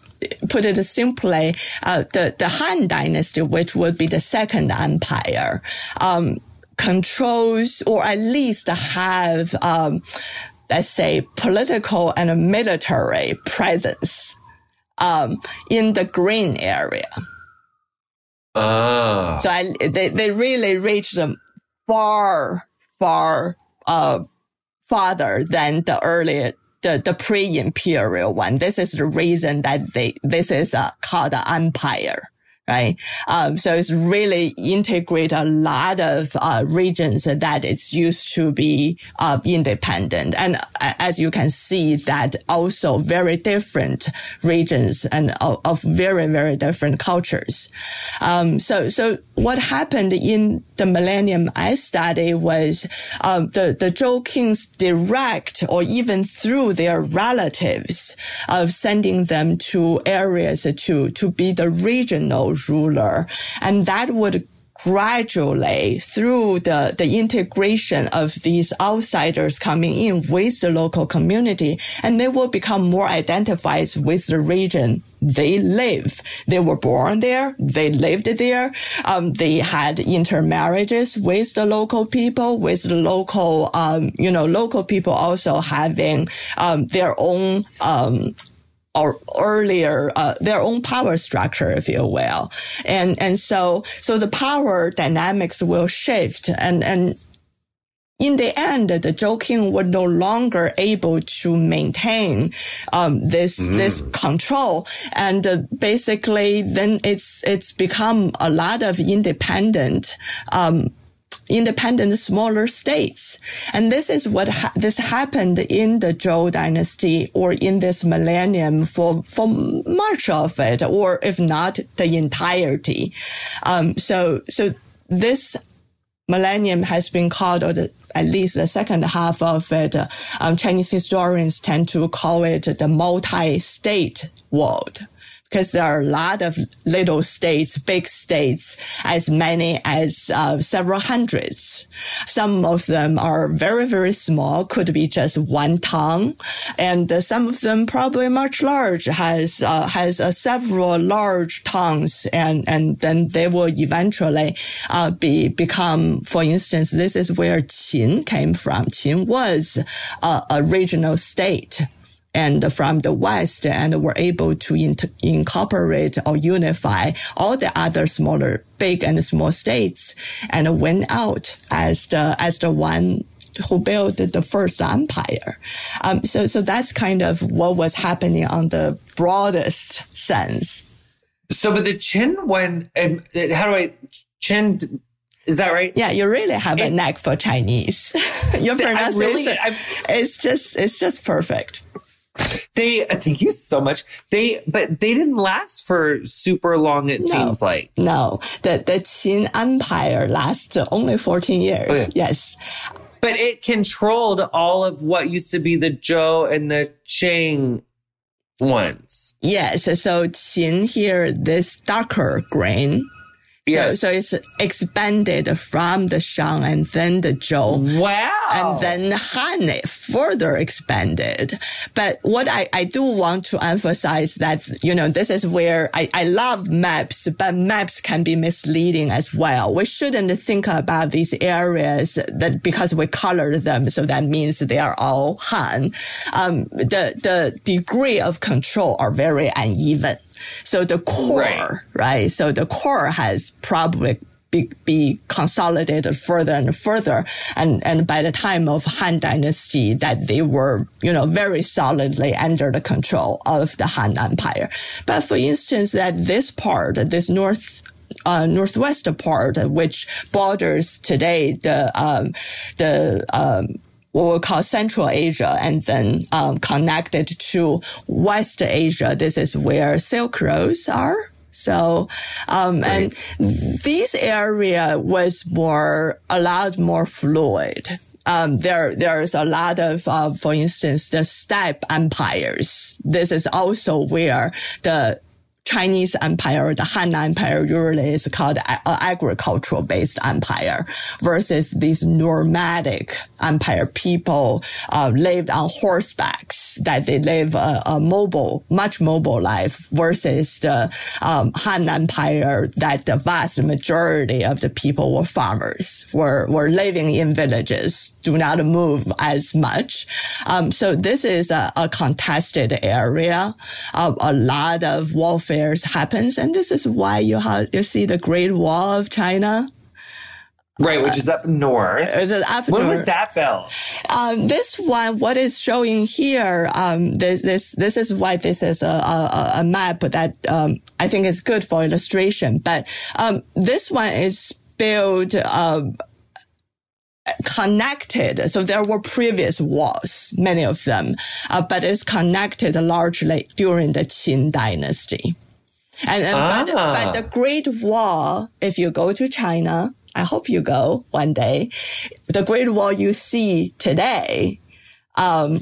[0.50, 5.62] put it simply, uh, the, the Han dynasty, which would be the second empire,
[6.00, 6.40] um,
[6.78, 10.02] controls or at least have, um,
[10.70, 14.36] let's say political and military presence,
[15.00, 15.38] um,
[15.70, 17.10] in the green area.
[18.56, 19.38] Ah.
[19.40, 21.38] So I, they, they really reached them
[21.88, 22.68] far,
[23.00, 24.24] far, uh,
[24.90, 28.58] farther than the earlier, the, the pre-imperial one.
[28.58, 32.24] This is the reason that they, this is uh, called an empire
[32.68, 32.98] right?
[33.28, 38.98] Um, so it's really integrate a lot of uh, regions that it's used to be
[39.20, 40.36] uh, independent.
[40.40, 44.10] And as you can see, that also very different
[44.44, 47.70] regions and of, of very very different cultures.
[48.22, 52.88] Um, so so what happened in the millennium I study was
[53.22, 58.16] um, the the Zhou kings direct or even through their relatives
[58.50, 63.28] of sending them to areas to to be the regional ruler.
[63.62, 64.48] And that would
[64.84, 72.20] gradually through the, the integration of these outsiders coming in with the local community and
[72.20, 76.22] they will become more identified with the region they live.
[76.48, 77.56] They were born there.
[77.60, 78.72] They lived there.
[79.06, 84.84] Um, they had intermarriages with the local people, with the local, um, you know, local
[84.84, 86.28] people also having,
[86.58, 88.34] um, their own, um,
[88.94, 92.52] or earlier uh, their own power structure, if you will,
[92.86, 97.16] and and so so the power dynamics will shift, and and
[98.22, 102.54] in the end, the Zhou King were no longer able to maintain
[102.94, 103.78] um, this mm.
[103.78, 110.18] this control, and uh, basically, then it's it's become a lot of independent
[110.52, 110.94] um,
[111.50, 113.40] independent smaller states.
[113.74, 118.86] And this is what ha- this happened in the Zhou dynasty or in this millennium
[118.86, 123.14] for, for much of it, or if not the entirety.
[123.64, 124.74] Um, so, so
[125.10, 125.56] this
[126.28, 130.08] millennium has been called, or the, at least the second half of it, uh,
[130.40, 135.08] um, Chinese historians tend to call it the multi-state world
[135.52, 141.00] because there are a lot of little states, big states, as many as uh, several
[141.00, 141.88] hundreds.
[142.26, 146.38] Some of them are very, very small, could be just one town,
[146.78, 152.26] and uh, some of them probably much large, has uh, has uh, several large towns,
[152.32, 154.56] and and then they will eventually
[154.90, 156.22] uh, be become.
[156.22, 158.86] For instance, this is where Qin came from.
[158.86, 159.78] Qin was
[160.24, 161.82] a regional state
[162.34, 168.64] and from the West and were able to incorporate or unify all the other smaller,
[168.78, 170.16] big and small states
[170.50, 173.24] and went out as the, as the one
[173.68, 175.58] who built the first empire.
[176.04, 180.88] Um, so, so that's kind of what was happening on the broadest sense.
[181.52, 183.94] So, but the Qin when, um, how do I,
[184.42, 185.02] Qin,
[185.46, 185.92] is that right?
[185.98, 188.14] Yeah, you really have it, a knack for Chinese.
[188.60, 189.58] Your pronunciation really,
[190.10, 191.84] is just, it's just perfect.
[192.76, 194.06] They thank you so much.
[194.30, 197.10] They but they didn't last for super long.
[197.10, 198.40] It no, seems like no.
[198.62, 201.88] The the Qin Empire lasted only fourteen years.
[201.90, 202.08] Oh, yeah.
[202.16, 207.84] Yes, but it controlled all of what used to be the Zhou and the Qing
[208.62, 209.36] ones.
[209.42, 209.84] Yes.
[210.02, 213.10] So Qin here, this darker green
[213.72, 214.00] Yes.
[214.00, 218.00] So, so it's expanded from the Shang and then the Zhou.
[218.00, 218.32] Wow.
[218.52, 221.60] And then Han further expanded.
[221.94, 226.10] But what I, I do want to emphasize that, you know, this is where I,
[226.14, 229.74] I love maps, but maps can be misleading as well.
[229.74, 233.90] We shouldn't think about these areas that because we colored them.
[233.90, 235.92] So that means they are all Han.
[236.34, 240.18] Um, the, the degree of control are very uneven.
[240.64, 241.72] So the core, right.
[241.94, 242.32] right?
[242.32, 244.20] So the core has probably
[244.52, 247.26] be, be consolidated further and further.
[247.56, 252.36] And, and by the time of Han Dynasty, that they were, you know, very solidly
[252.36, 254.70] under the control of the Han Empire.
[255.06, 257.82] But for instance, that this part, this north,
[258.26, 262.34] uh, northwest part, which borders today the, um,
[262.78, 263.80] the, um,
[264.12, 269.16] what we call Central Asia and then um, connected to West Asia.
[269.18, 271.16] This is where Silk Roads are.
[271.52, 272.08] So,
[272.48, 277.90] um, and this area was more, a lot more fluid.
[278.26, 282.96] Um, there, there's a lot of, uh, for instance, the steppe empires.
[283.04, 284.52] This is also where
[284.84, 285.20] the
[285.66, 290.86] Chinese empire, the Han Empire usually is called agricultural based empire
[291.22, 293.86] versus this nomadic empire.
[293.86, 300.60] People uh, lived on horsebacks, that they live a, a, mobile, much mobile life versus
[300.60, 300.90] the
[301.22, 307.14] um, Han Empire that the vast majority of the people were farmers, were, were living
[307.14, 310.08] in villages, do not move as much.
[310.48, 313.56] Um, so this is a, a contested area.
[313.94, 316.38] Uh, a lot of warfare affairs happens.
[316.38, 319.68] And this is why you have, you see the Great Wall of China.
[320.80, 322.10] Right, which is up north.
[322.16, 322.98] Is up when north.
[322.98, 323.72] was that built?
[324.10, 328.82] Um, this one, what is showing here, um, this, this, this is why this is
[328.82, 332.58] a, a, a map that, um, I think is good for illustration.
[332.60, 332.88] But,
[333.20, 335.98] um, this one is built, um,
[337.46, 338.50] connected.
[338.50, 341.16] So there were previous walls, many of them,
[341.50, 345.36] uh, but it's connected largely during the Qin dynasty.
[346.08, 346.66] And, and ah.
[346.66, 351.34] but, but the Great Wall, if you go to China, I hope you go one
[351.34, 351.70] day.
[352.28, 354.60] The Great Wall you see today,
[355.16, 355.60] um,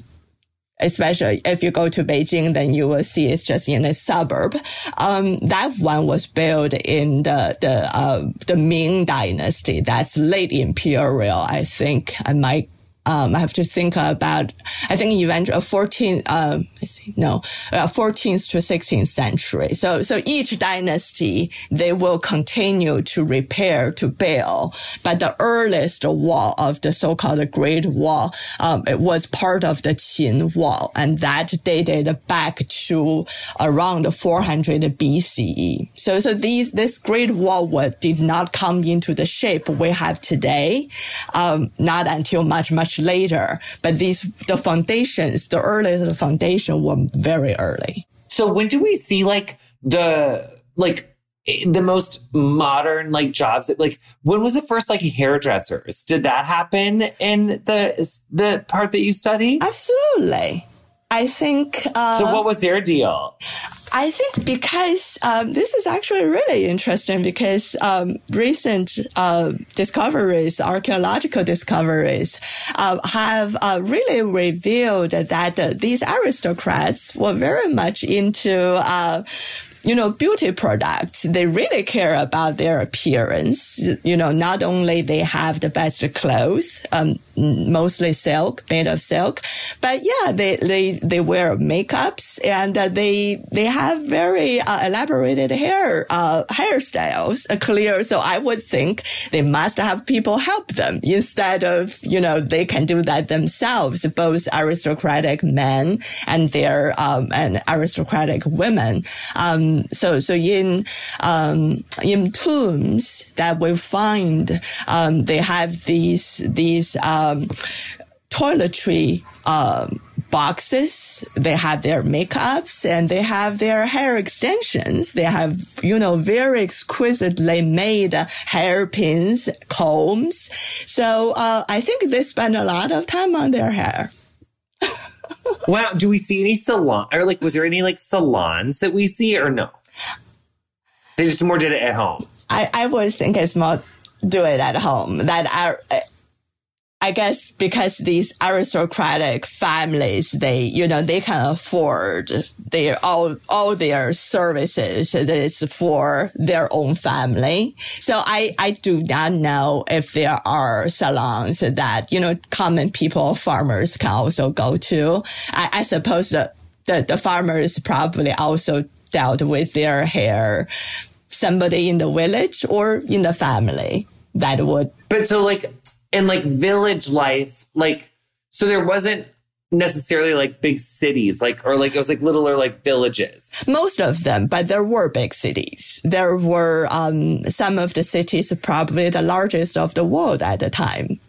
[0.80, 4.56] especially if you go to Beijing, then you will see it's just in a suburb.
[4.98, 9.82] Um, that one was built in the the uh, the Ming Dynasty.
[9.82, 12.14] That's late imperial, I think.
[12.26, 12.70] I might
[13.10, 14.54] um, I have to think about,
[14.88, 16.60] I think event of 14, uh,
[17.18, 17.42] no,
[17.72, 19.70] uh, 14th to 16th century.
[19.74, 24.76] So, so each dynasty, they will continue to repair, to build.
[25.04, 29.96] But the earliest wall of the so-called Great Wall, um, it was part of the
[29.96, 33.26] Qin Wall, and that dated back to
[33.60, 35.90] around 400 BCE.
[35.98, 37.68] So, so these, this Great Wall
[38.02, 40.90] did not come into the shape we have today,
[41.34, 43.60] um, not until much, much later.
[43.82, 48.06] But these, the foundations, the earliest the foundation were very early.
[48.30, 51.06] So when do we see like the, like,
[51.66, 57.02] the most modern like jobs like when was the first like hairdressers did that happen
[57.20, 60.64] in the the part that you study absolutely
[61.12, 61.88] I think.
[61.96, 63.36] Uh, so, what was their deal?
[63.92, 71.44] I think because um, this is actually really interesting because um, recent uh, discoveries, archaeological
[71.44, 72.40] discoveries,
[72.76, 79.24] uh, have uh, really revealed that these aristocrats were very much into uh,
[79.84, 83.80] you know, beauty products, they really care about their appearance.
[84.04, 89.42] You know, not only they have the best clothes, um, mostly silk, made of silk,
[89.82, 95.52] but yeah, they, they, they wear makeups and uh, they, they have very uh, elaborated
[95.52, 98.04] hair, uh, hairstyles, uh, clear.
[98.04, 102.66] So I would think they must have people help them instead of, you know, they
[102.66, 109.04] can do that themselves, both aristocratic men and their, um, and aristocratic women.
[109.36, 110.86] Um, so so in
[111.22, 116.96] um, in tombs that we find, um, they have these these
[117.32, 117.48] um,
[118.30, 119.24] toiletry.
[119.48, 120.00] Um,
[120.32, 121.28] boxes.
[121.36, 125.14] They have their makeups and they have their hair extensions.
[125.14, 130.50] They have, you know, very exquisitely made hairpins, combs.
[130.90, 134.12] So, uh, I think they spend a lot of time on their hair
[135.68, 135.94] wow.
[135.94, 139.38] Do we see any salon or like, was there any like salons that we see
[139.38, 139.70] or no?
[141.18, 142.26] They just more did it at home.
[142.50, 143.84] I, I would think it's more
[144.28, 145.18] do it at home.
[145.18, 145.80] That are,
[147.02, 152.30] I guess because these aristocratic families, they, you know, they can afford
[152.72, 157.74] their, all, all their services that is for their own family.
[158.02, 163.34] So I, I do not know if there are salons that, you know, common people,
[163.34, 165.24] farmers can also go to.
[165.52, 166.52] I, I suppose the,
[166.86, 170.68] the, the farmers probably also dealt with their hair,
[171.30, 174.92] somebody in the village or in the family that would.
[175.08, 175.74] But so like,
[176.12, 178.12] and like village life, like,
[178.50, 179.28] so there wasn't
[179.72, 183.64] necessarily like big cities, like, or like it was like littler like villages.
[183.68, 186.02] Most of them, but there were big cities.
[186.04, 190.70] There were um, some of the cities, probably the largest of the world at the
[190.70, 191.20] time.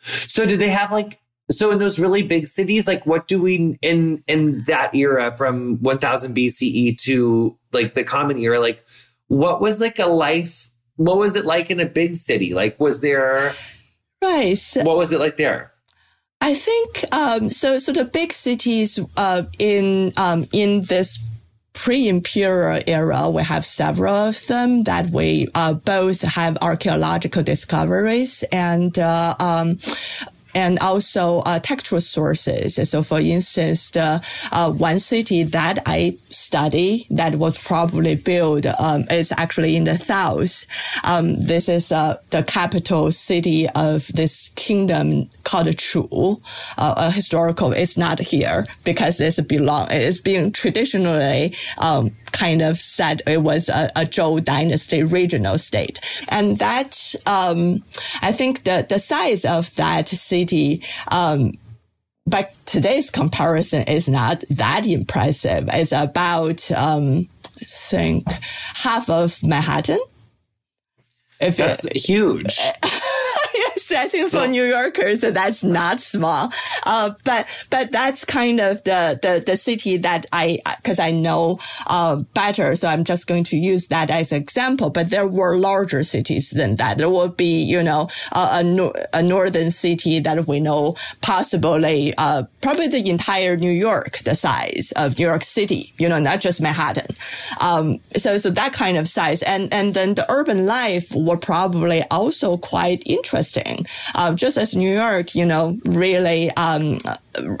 [0.00, 1.18] So did they have like,
[1.50, 5.78] so in those really big cities, like what do we in in that era from
[5.80, 8.84] 1000 BCE to like the common era, like
[9.28, 10.68] what was like a life?
[10.96, 12.52] What was it like in a big city?
[12.52, 13.54] Like, was there
[14.22, 14.58] Right.
[14.82, 15.72] What was it like there?
[16.40, 17.78] I think um, so.
[17.78, 21.18] So the big cities uh, in um, in this
[21.72, 28.98] pre-imperial era, we have several of them that we uh, both have archaeological discoveries and
[28.98, 29.78] uh, um,
[30.58, 32.74] and also uh, textual sources.
[32.90, 39.04] So, for instance, the uh, one city that I study that was probably built um,
[39.10, 40.66] is actually in the south.
[41.04, 46.08] Um, this is uh, the capital city of this kingdom called Chu.
[46.76, 49.86] Uh, a historical, it's not here because it's belong.
[49.90, 56.00] It's being traditionally um, kind of said it was a, a Zhou dynasty regional state.
[56.28, 57.82] And that, um,
[58.22, 60.47] I think the, the size of that city,
[61.10, 61.52] um,
[62.26, 65.68] by today's comparison is not that impressive.
[65.72, 67.26] It's about, um,
[67.60, 68.24] I think
[68.74, 70.00] half of Manhattan.
[71.40, 72.58] If That's it, huge.
[73.90, 76.52] I think for New Yorkers, that's not small.
[76.84, 81.58] Uh, but, but that's kind of the, the, the city that I, cause I know,
[81.86, 82.76] uh, better.
[82.76, 84.90] So I'm just going to use that as an example.
[84.90, 86.98] But there were larger cities than that.
[86.98, 92.44] There would be, you know, a, a, a northern city that we know possibly, uh,
[92.62, 96.60] probably the entire New York, the size of New York City, you know, not just
[96.60, 97.06] Manhattan.
[97.60, 99.42] Um, so, so that kind of size.
[99.42, 103.77] And, and then the urban life were probably also quite interesting
[104.14, 106.98] uh, just as New York, you know, really um,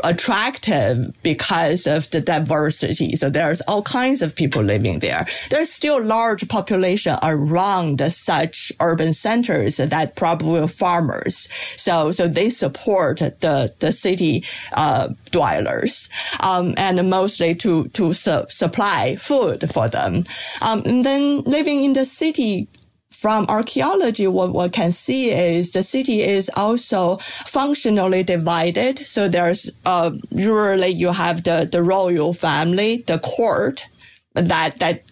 [0.04, 3.16] attractive because of the diversity.
[3.16, 5.26] So there's all kinds of people living there.
[5.50, 11.48] There's still large population around such urban centers that probably are farmers.
[11.76, 16.08] So so they support the the city uh, dwellers
[16.40, 20.24] um, and mostly to to su- supply food for them.
[20.62, 22.68] Um, and then living in the city
[23.10, 29.00] from archaeology, what we can see is the city is also functionally divided.
[29.00, 33.84] So there's, uh, usually you have the, the royal family, the court
[34.34, 35.02] that, that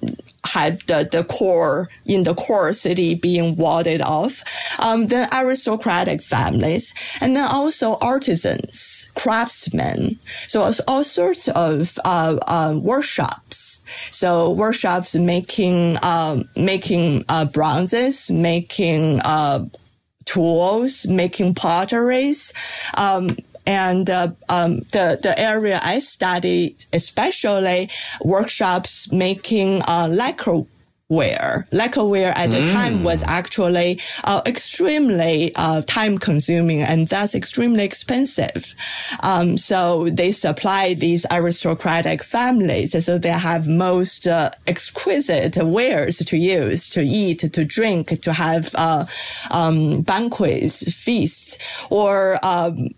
[0.44, 4.42] had the, the core in the core city being warded off.
[4.78, 10.16] Um, then aristocratic families and then also artisans, craftsmen.
[10.46, 13.65] So all sorts of, uh, uh, workshops.
[14.10, 19.64] So workshops making, um, making, uh, bronzes, making, uh,
[20.26, 22.52] tools, making potteries,
[22.96, 27.90] um, and uh, um, the the area I study, especially
[28.22, 30.62] workshops making uh, lacquer
[31.08, 31.66] wear.
[31.70, 32.72] Lacquerware at the mm.
[32.72, 38.74] time was actually uh, extremely uh, time consuming and thus extremely expensive.
[39.20, 43.04] Um, so they supply these aristocratic families.
[43.04, 48.70] So they have most uh, exquisite wares to use, to eat, to drink, to have
[48.74, 49.06] uh,
[49.52, 52.88] um, banquets, feasts, or um,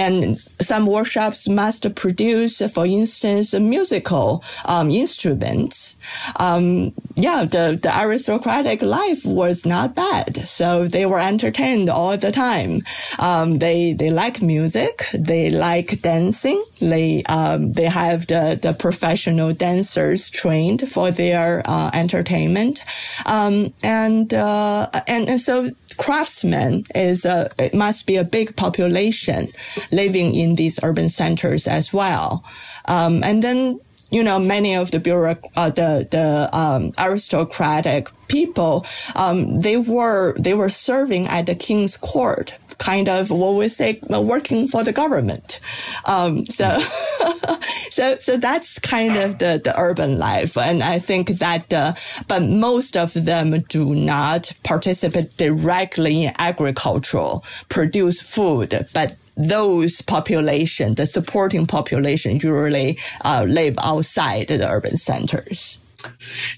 [0.00, 5.96] and some workshops must produce, for instance, musical um, instruments.
[6.36, 10.48] Um, yeah, the, the aristocratic life was not bad.
[10.48, 12.80] So they were entertained all the time.
[13.18, 15.04] Um, they, they like music.
[15.12, 16.64] They like dancing.
[16.80, 22.80] They, um, they have the, the professional dancers trained for their uh, entertainment.
[23.26, 29.48] Um, and, uh, and, and so craftsmen is a, it must be a big population
[29.92, 32.44] living in these urban centers as well.
[32.86, 33.80] Um, and then,
[34.10, 38.86] you know, many of the bureauc- uh, the, the, um, aristocratic people,
[39.16, 44.00] um, they were, they were serving at the king's court kind of what we say
[44.08, 45.60] working for the government.
[46.06, 46.66] Um, so,
[47.90, 50.56] so, so that's kind of the, the urban life.
[50.56, 51.94] And I think that, uh,
[52.28, 60.94] but most of them do not participate directly in agricultural, produce food, but those population,
[60.94, 65.78] the supporting population usually uh, live outside the urban centers.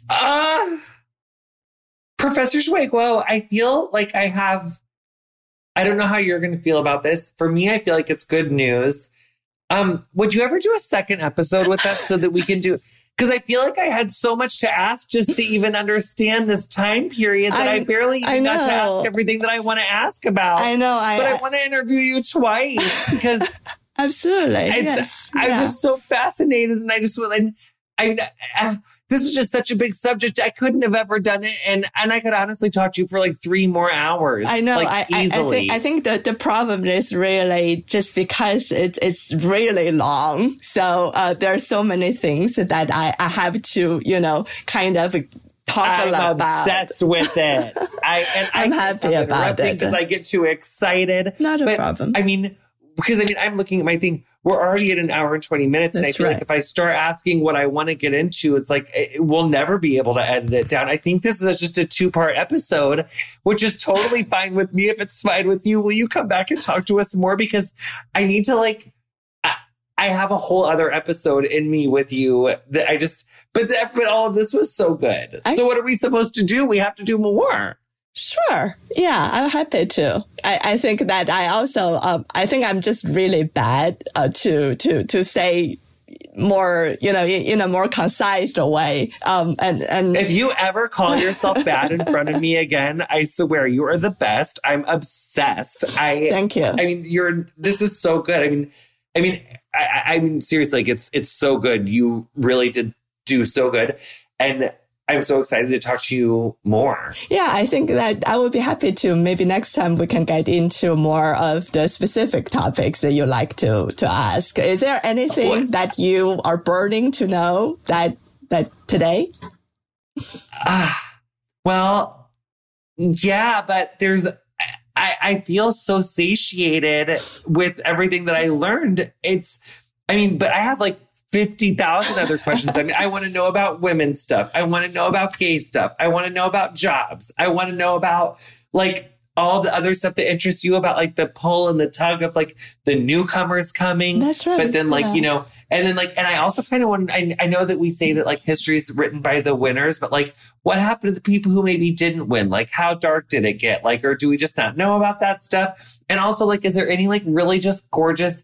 [0.08, 0.78] Uh,
[2.18, 4.80] Professor Jue Guo, I feel like I have
[5.74, 7.32] I don't know how you're going to feel about this.
[7.38, 9.08] For me, I feel like it's good news.
[9.72, 12.78] Um, would you ever do a second episode with us so that we can do?
[13.16, 16.66] Because I feel like I had so much to ask just to even understand this
[16.66, 19.80] time period that I, I barely even I got to ask everything that I want
[19.80, 20.60] to ask about.
[20.60, 23.60] I know, I, but I, I want to interview you twice because
[23.98, 25.60] absolutely, yes, I'm yeah.
[25.60, 27.54] just so fascinated, and I just want.
[27.98, 28.16] I,
[28.56, 28.76] I,
[29.12, 30.40] this is just such a big subject.
[30.40, 31.56] I couldn't have ever done it.
[31.66, 34.46] And, and I could honestly talk to you for like three more hours.
[34.48, 34.76] I know.
[34.76, 38.98] Like, I, I, I, think, I think that the problem is really just because it's,
[39.02, 40.58] it's really long.
[40.60, 44.96] So, uh, there are so many things that I, I have to, you know, kind
[44.96, 45.14] of
[45.66, 46.66] talk I'm about.
[46.66, 47.76] obsessed with it.
[48.02, 51.34] I, and I'm happy about it because I get too excited.
[51.38, 52.12] Not a but, problem.
[52.16, 52.56] I mean,
[52.96, 54.24] because I mean, I'm looking at my thing.
[54.44, 55.94] We're already at an hour and 20 minutes.
[55.96, 56.32] and I feel right.
[56.34, 59.48] like if I start asking what I want to get into, it's like it, we'll
[59.48, 60.88] never be able to edit it down.
[60.88, 63.06] I think this is just a two part episode,
[63.44, 64.88] which is totally fine with me.
[64.88, 67.36] If it's fine with you, will you come back and talk to us more?
[67.36, 67.72] Because
[68.16, 68.92] I need to like,
[69.44, 69.54] I,
[69.96, 73.94] I have a whole other episode in me with you that I just, but that,
[73.94, 75.40] but all of this was so good.
[75.44, 76.66] I- so what are we supposed to do?
[76.66, 77.78] We have to do more.
[78.14, 78.76] Sure.
[78.94, 80.24] Yeah, I'm happy to.
[80.44, 84.76] I, I think that I also, um, I think I'm just really bad uh, to,
[84.76, 85.78] to, to say
[86.36, 89.12] more, you know, in, a more concise way.
[89.24, 93.24] Um, and, and If you ever call yourself bad in front of me again, I
[93.24, 94.58] swear you are the best.
[94.64, 95.84] I'm obsessed.
[95.98, 96.64] I thank you.
[96.64, 98.42] I mean, you're this is so good.
[98.42, 98.72] I mean,
[99.16, 99.44] I mean,
[99.74, 101.88] I, I I mean, seriously, like it's it's so good.
[101.88, 102.94] You really did
[103.26, 103.98] do so good,
[104.38, 104.72] and
[105.08, 107.12] I'm so excited to talk to you more.
[107.28, 109.16] Yeah, I think that I would be happy to.
[109.16, 113.54] Maybe next time we can get into more of the specific topics that you like
[113.56, 114.58] to to ask.
[114.58, 118.16] Is there anything that you are burning to know that
[118.50, 119.32] that today?
[120.64, 121.18] Ah,
[121.64, 122.30] well,
[122.96, 124.26] yeah, but there's.
[124.94, 129.10] I, I feel so satiated with everything that I learned.
[129.22, 129.58] It's,
[130.06, 131.00] I mean, but I have like
[131.32, 132.76] 50,000 other questions.
[132.76, 134.50] I mean, I want to know about women's stuff.
[134.54, 135.92] I want to know about gay stuff.
[135.98, 137.32] I want to know about jobs.
[137.38, 138.38] I want to know about
[138.72, 142.22] like all the other stuff that interests you about like the pull and the tug
[142.22, 144.18] of like the newcomers coming.
[144.18, 144.58] That's right.
[144.58, 145.14] But then like, Yeah.
[145.14, 147.78] you know, and then like, and I also kind of want, I, I know that
[147.78, 150.34] we say that like history is written by the winners, but like
[150.64, 152.50] what happened to the people who maybe didn't win?
[152.50, 153.82] Like how dark did it get?
[153.82, 155.98] Like, or do we just not know about that stuff?
[156.10, 158.42] And also like, is there any like really just gorgeous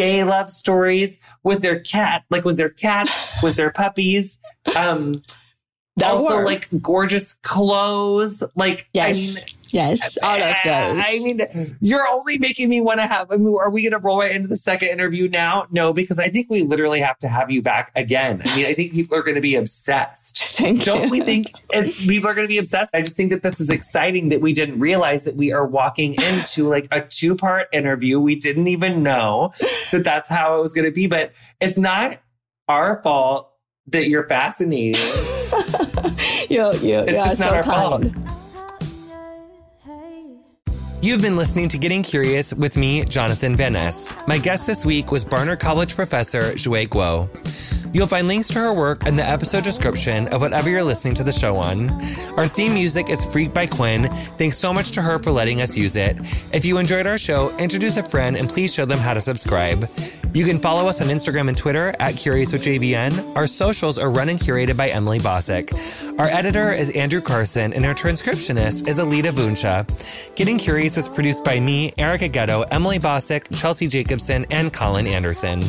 [0.00, 1.18] gay love stories?
[1.42, 3.42] Was there cat, like was there cats?
[3.42, 4.38] was there puppies?
[4.74, 5.14] Um,
[6.02, 6.44] also were.
[6.44, 8.42] like gorgeous clothes.
[8.56, 11.02] Like, yes, I mean, yes, all of those.
[11.04, 11.40] I mean,
[11.80, 13.30] you're only making me want to have.
[13.30, 15.66] I mean, are we going to roll right into the second interview now?
[15.70, 18.42] No, because I think we literally have to have you back again.
[18.44, 20.38] I mean, I think people are going to be obsessed.
[20.42, 21.10] Thank Don't you.
[21.10, 22.94] we think people are going to be obsessed?
[22.94, 26.14] I just think that this is exciting that we didn't realize that we are walking
[26.14, 28.20] into like a two part interview.
[28.20, 29.52] We didn't even know
[29.92, 32.18] that that's how it was going to be, but it's not
[32.68, 33.50] our fault
[33.88, 34.94] that you're fascinating.
[36.48, 38.04] you, you, It's just not so our fault.
[41.02, 44.14] You've been listening to Getting Curious with me, Jonathan Van Ness.
[44.26, 47.26] My guest this week was Barnard College professor Jue Guo.
[47.94, 51.24] You'll find links to her work in the episode description of whatever you're listening to
[51.24, 51.90] the show on.
[52.36, 54.12] Our theme music is Freak by Quiñ.
[54.36, 56.18] Thanks so much to her for letting us use it.
[56.54, 59.88] If you enjoyed our show, introduce a friend and please show them how to subscribe.
[60.32, 63.34] You can follow us on Instagram and Twitter at Curious with JVN.
[63.36, 65.72] Our socials are run and curated by Emily Bossak.
[66.20, 69.84] Our editor is Andrew Carson, and our transcriptionist is Alita Vunsha.
[70.36, 75.62] Getting Curious is produced by me, Erica Getto, Emily Bossak, Chelsea Jacobson, and Colin Anderson.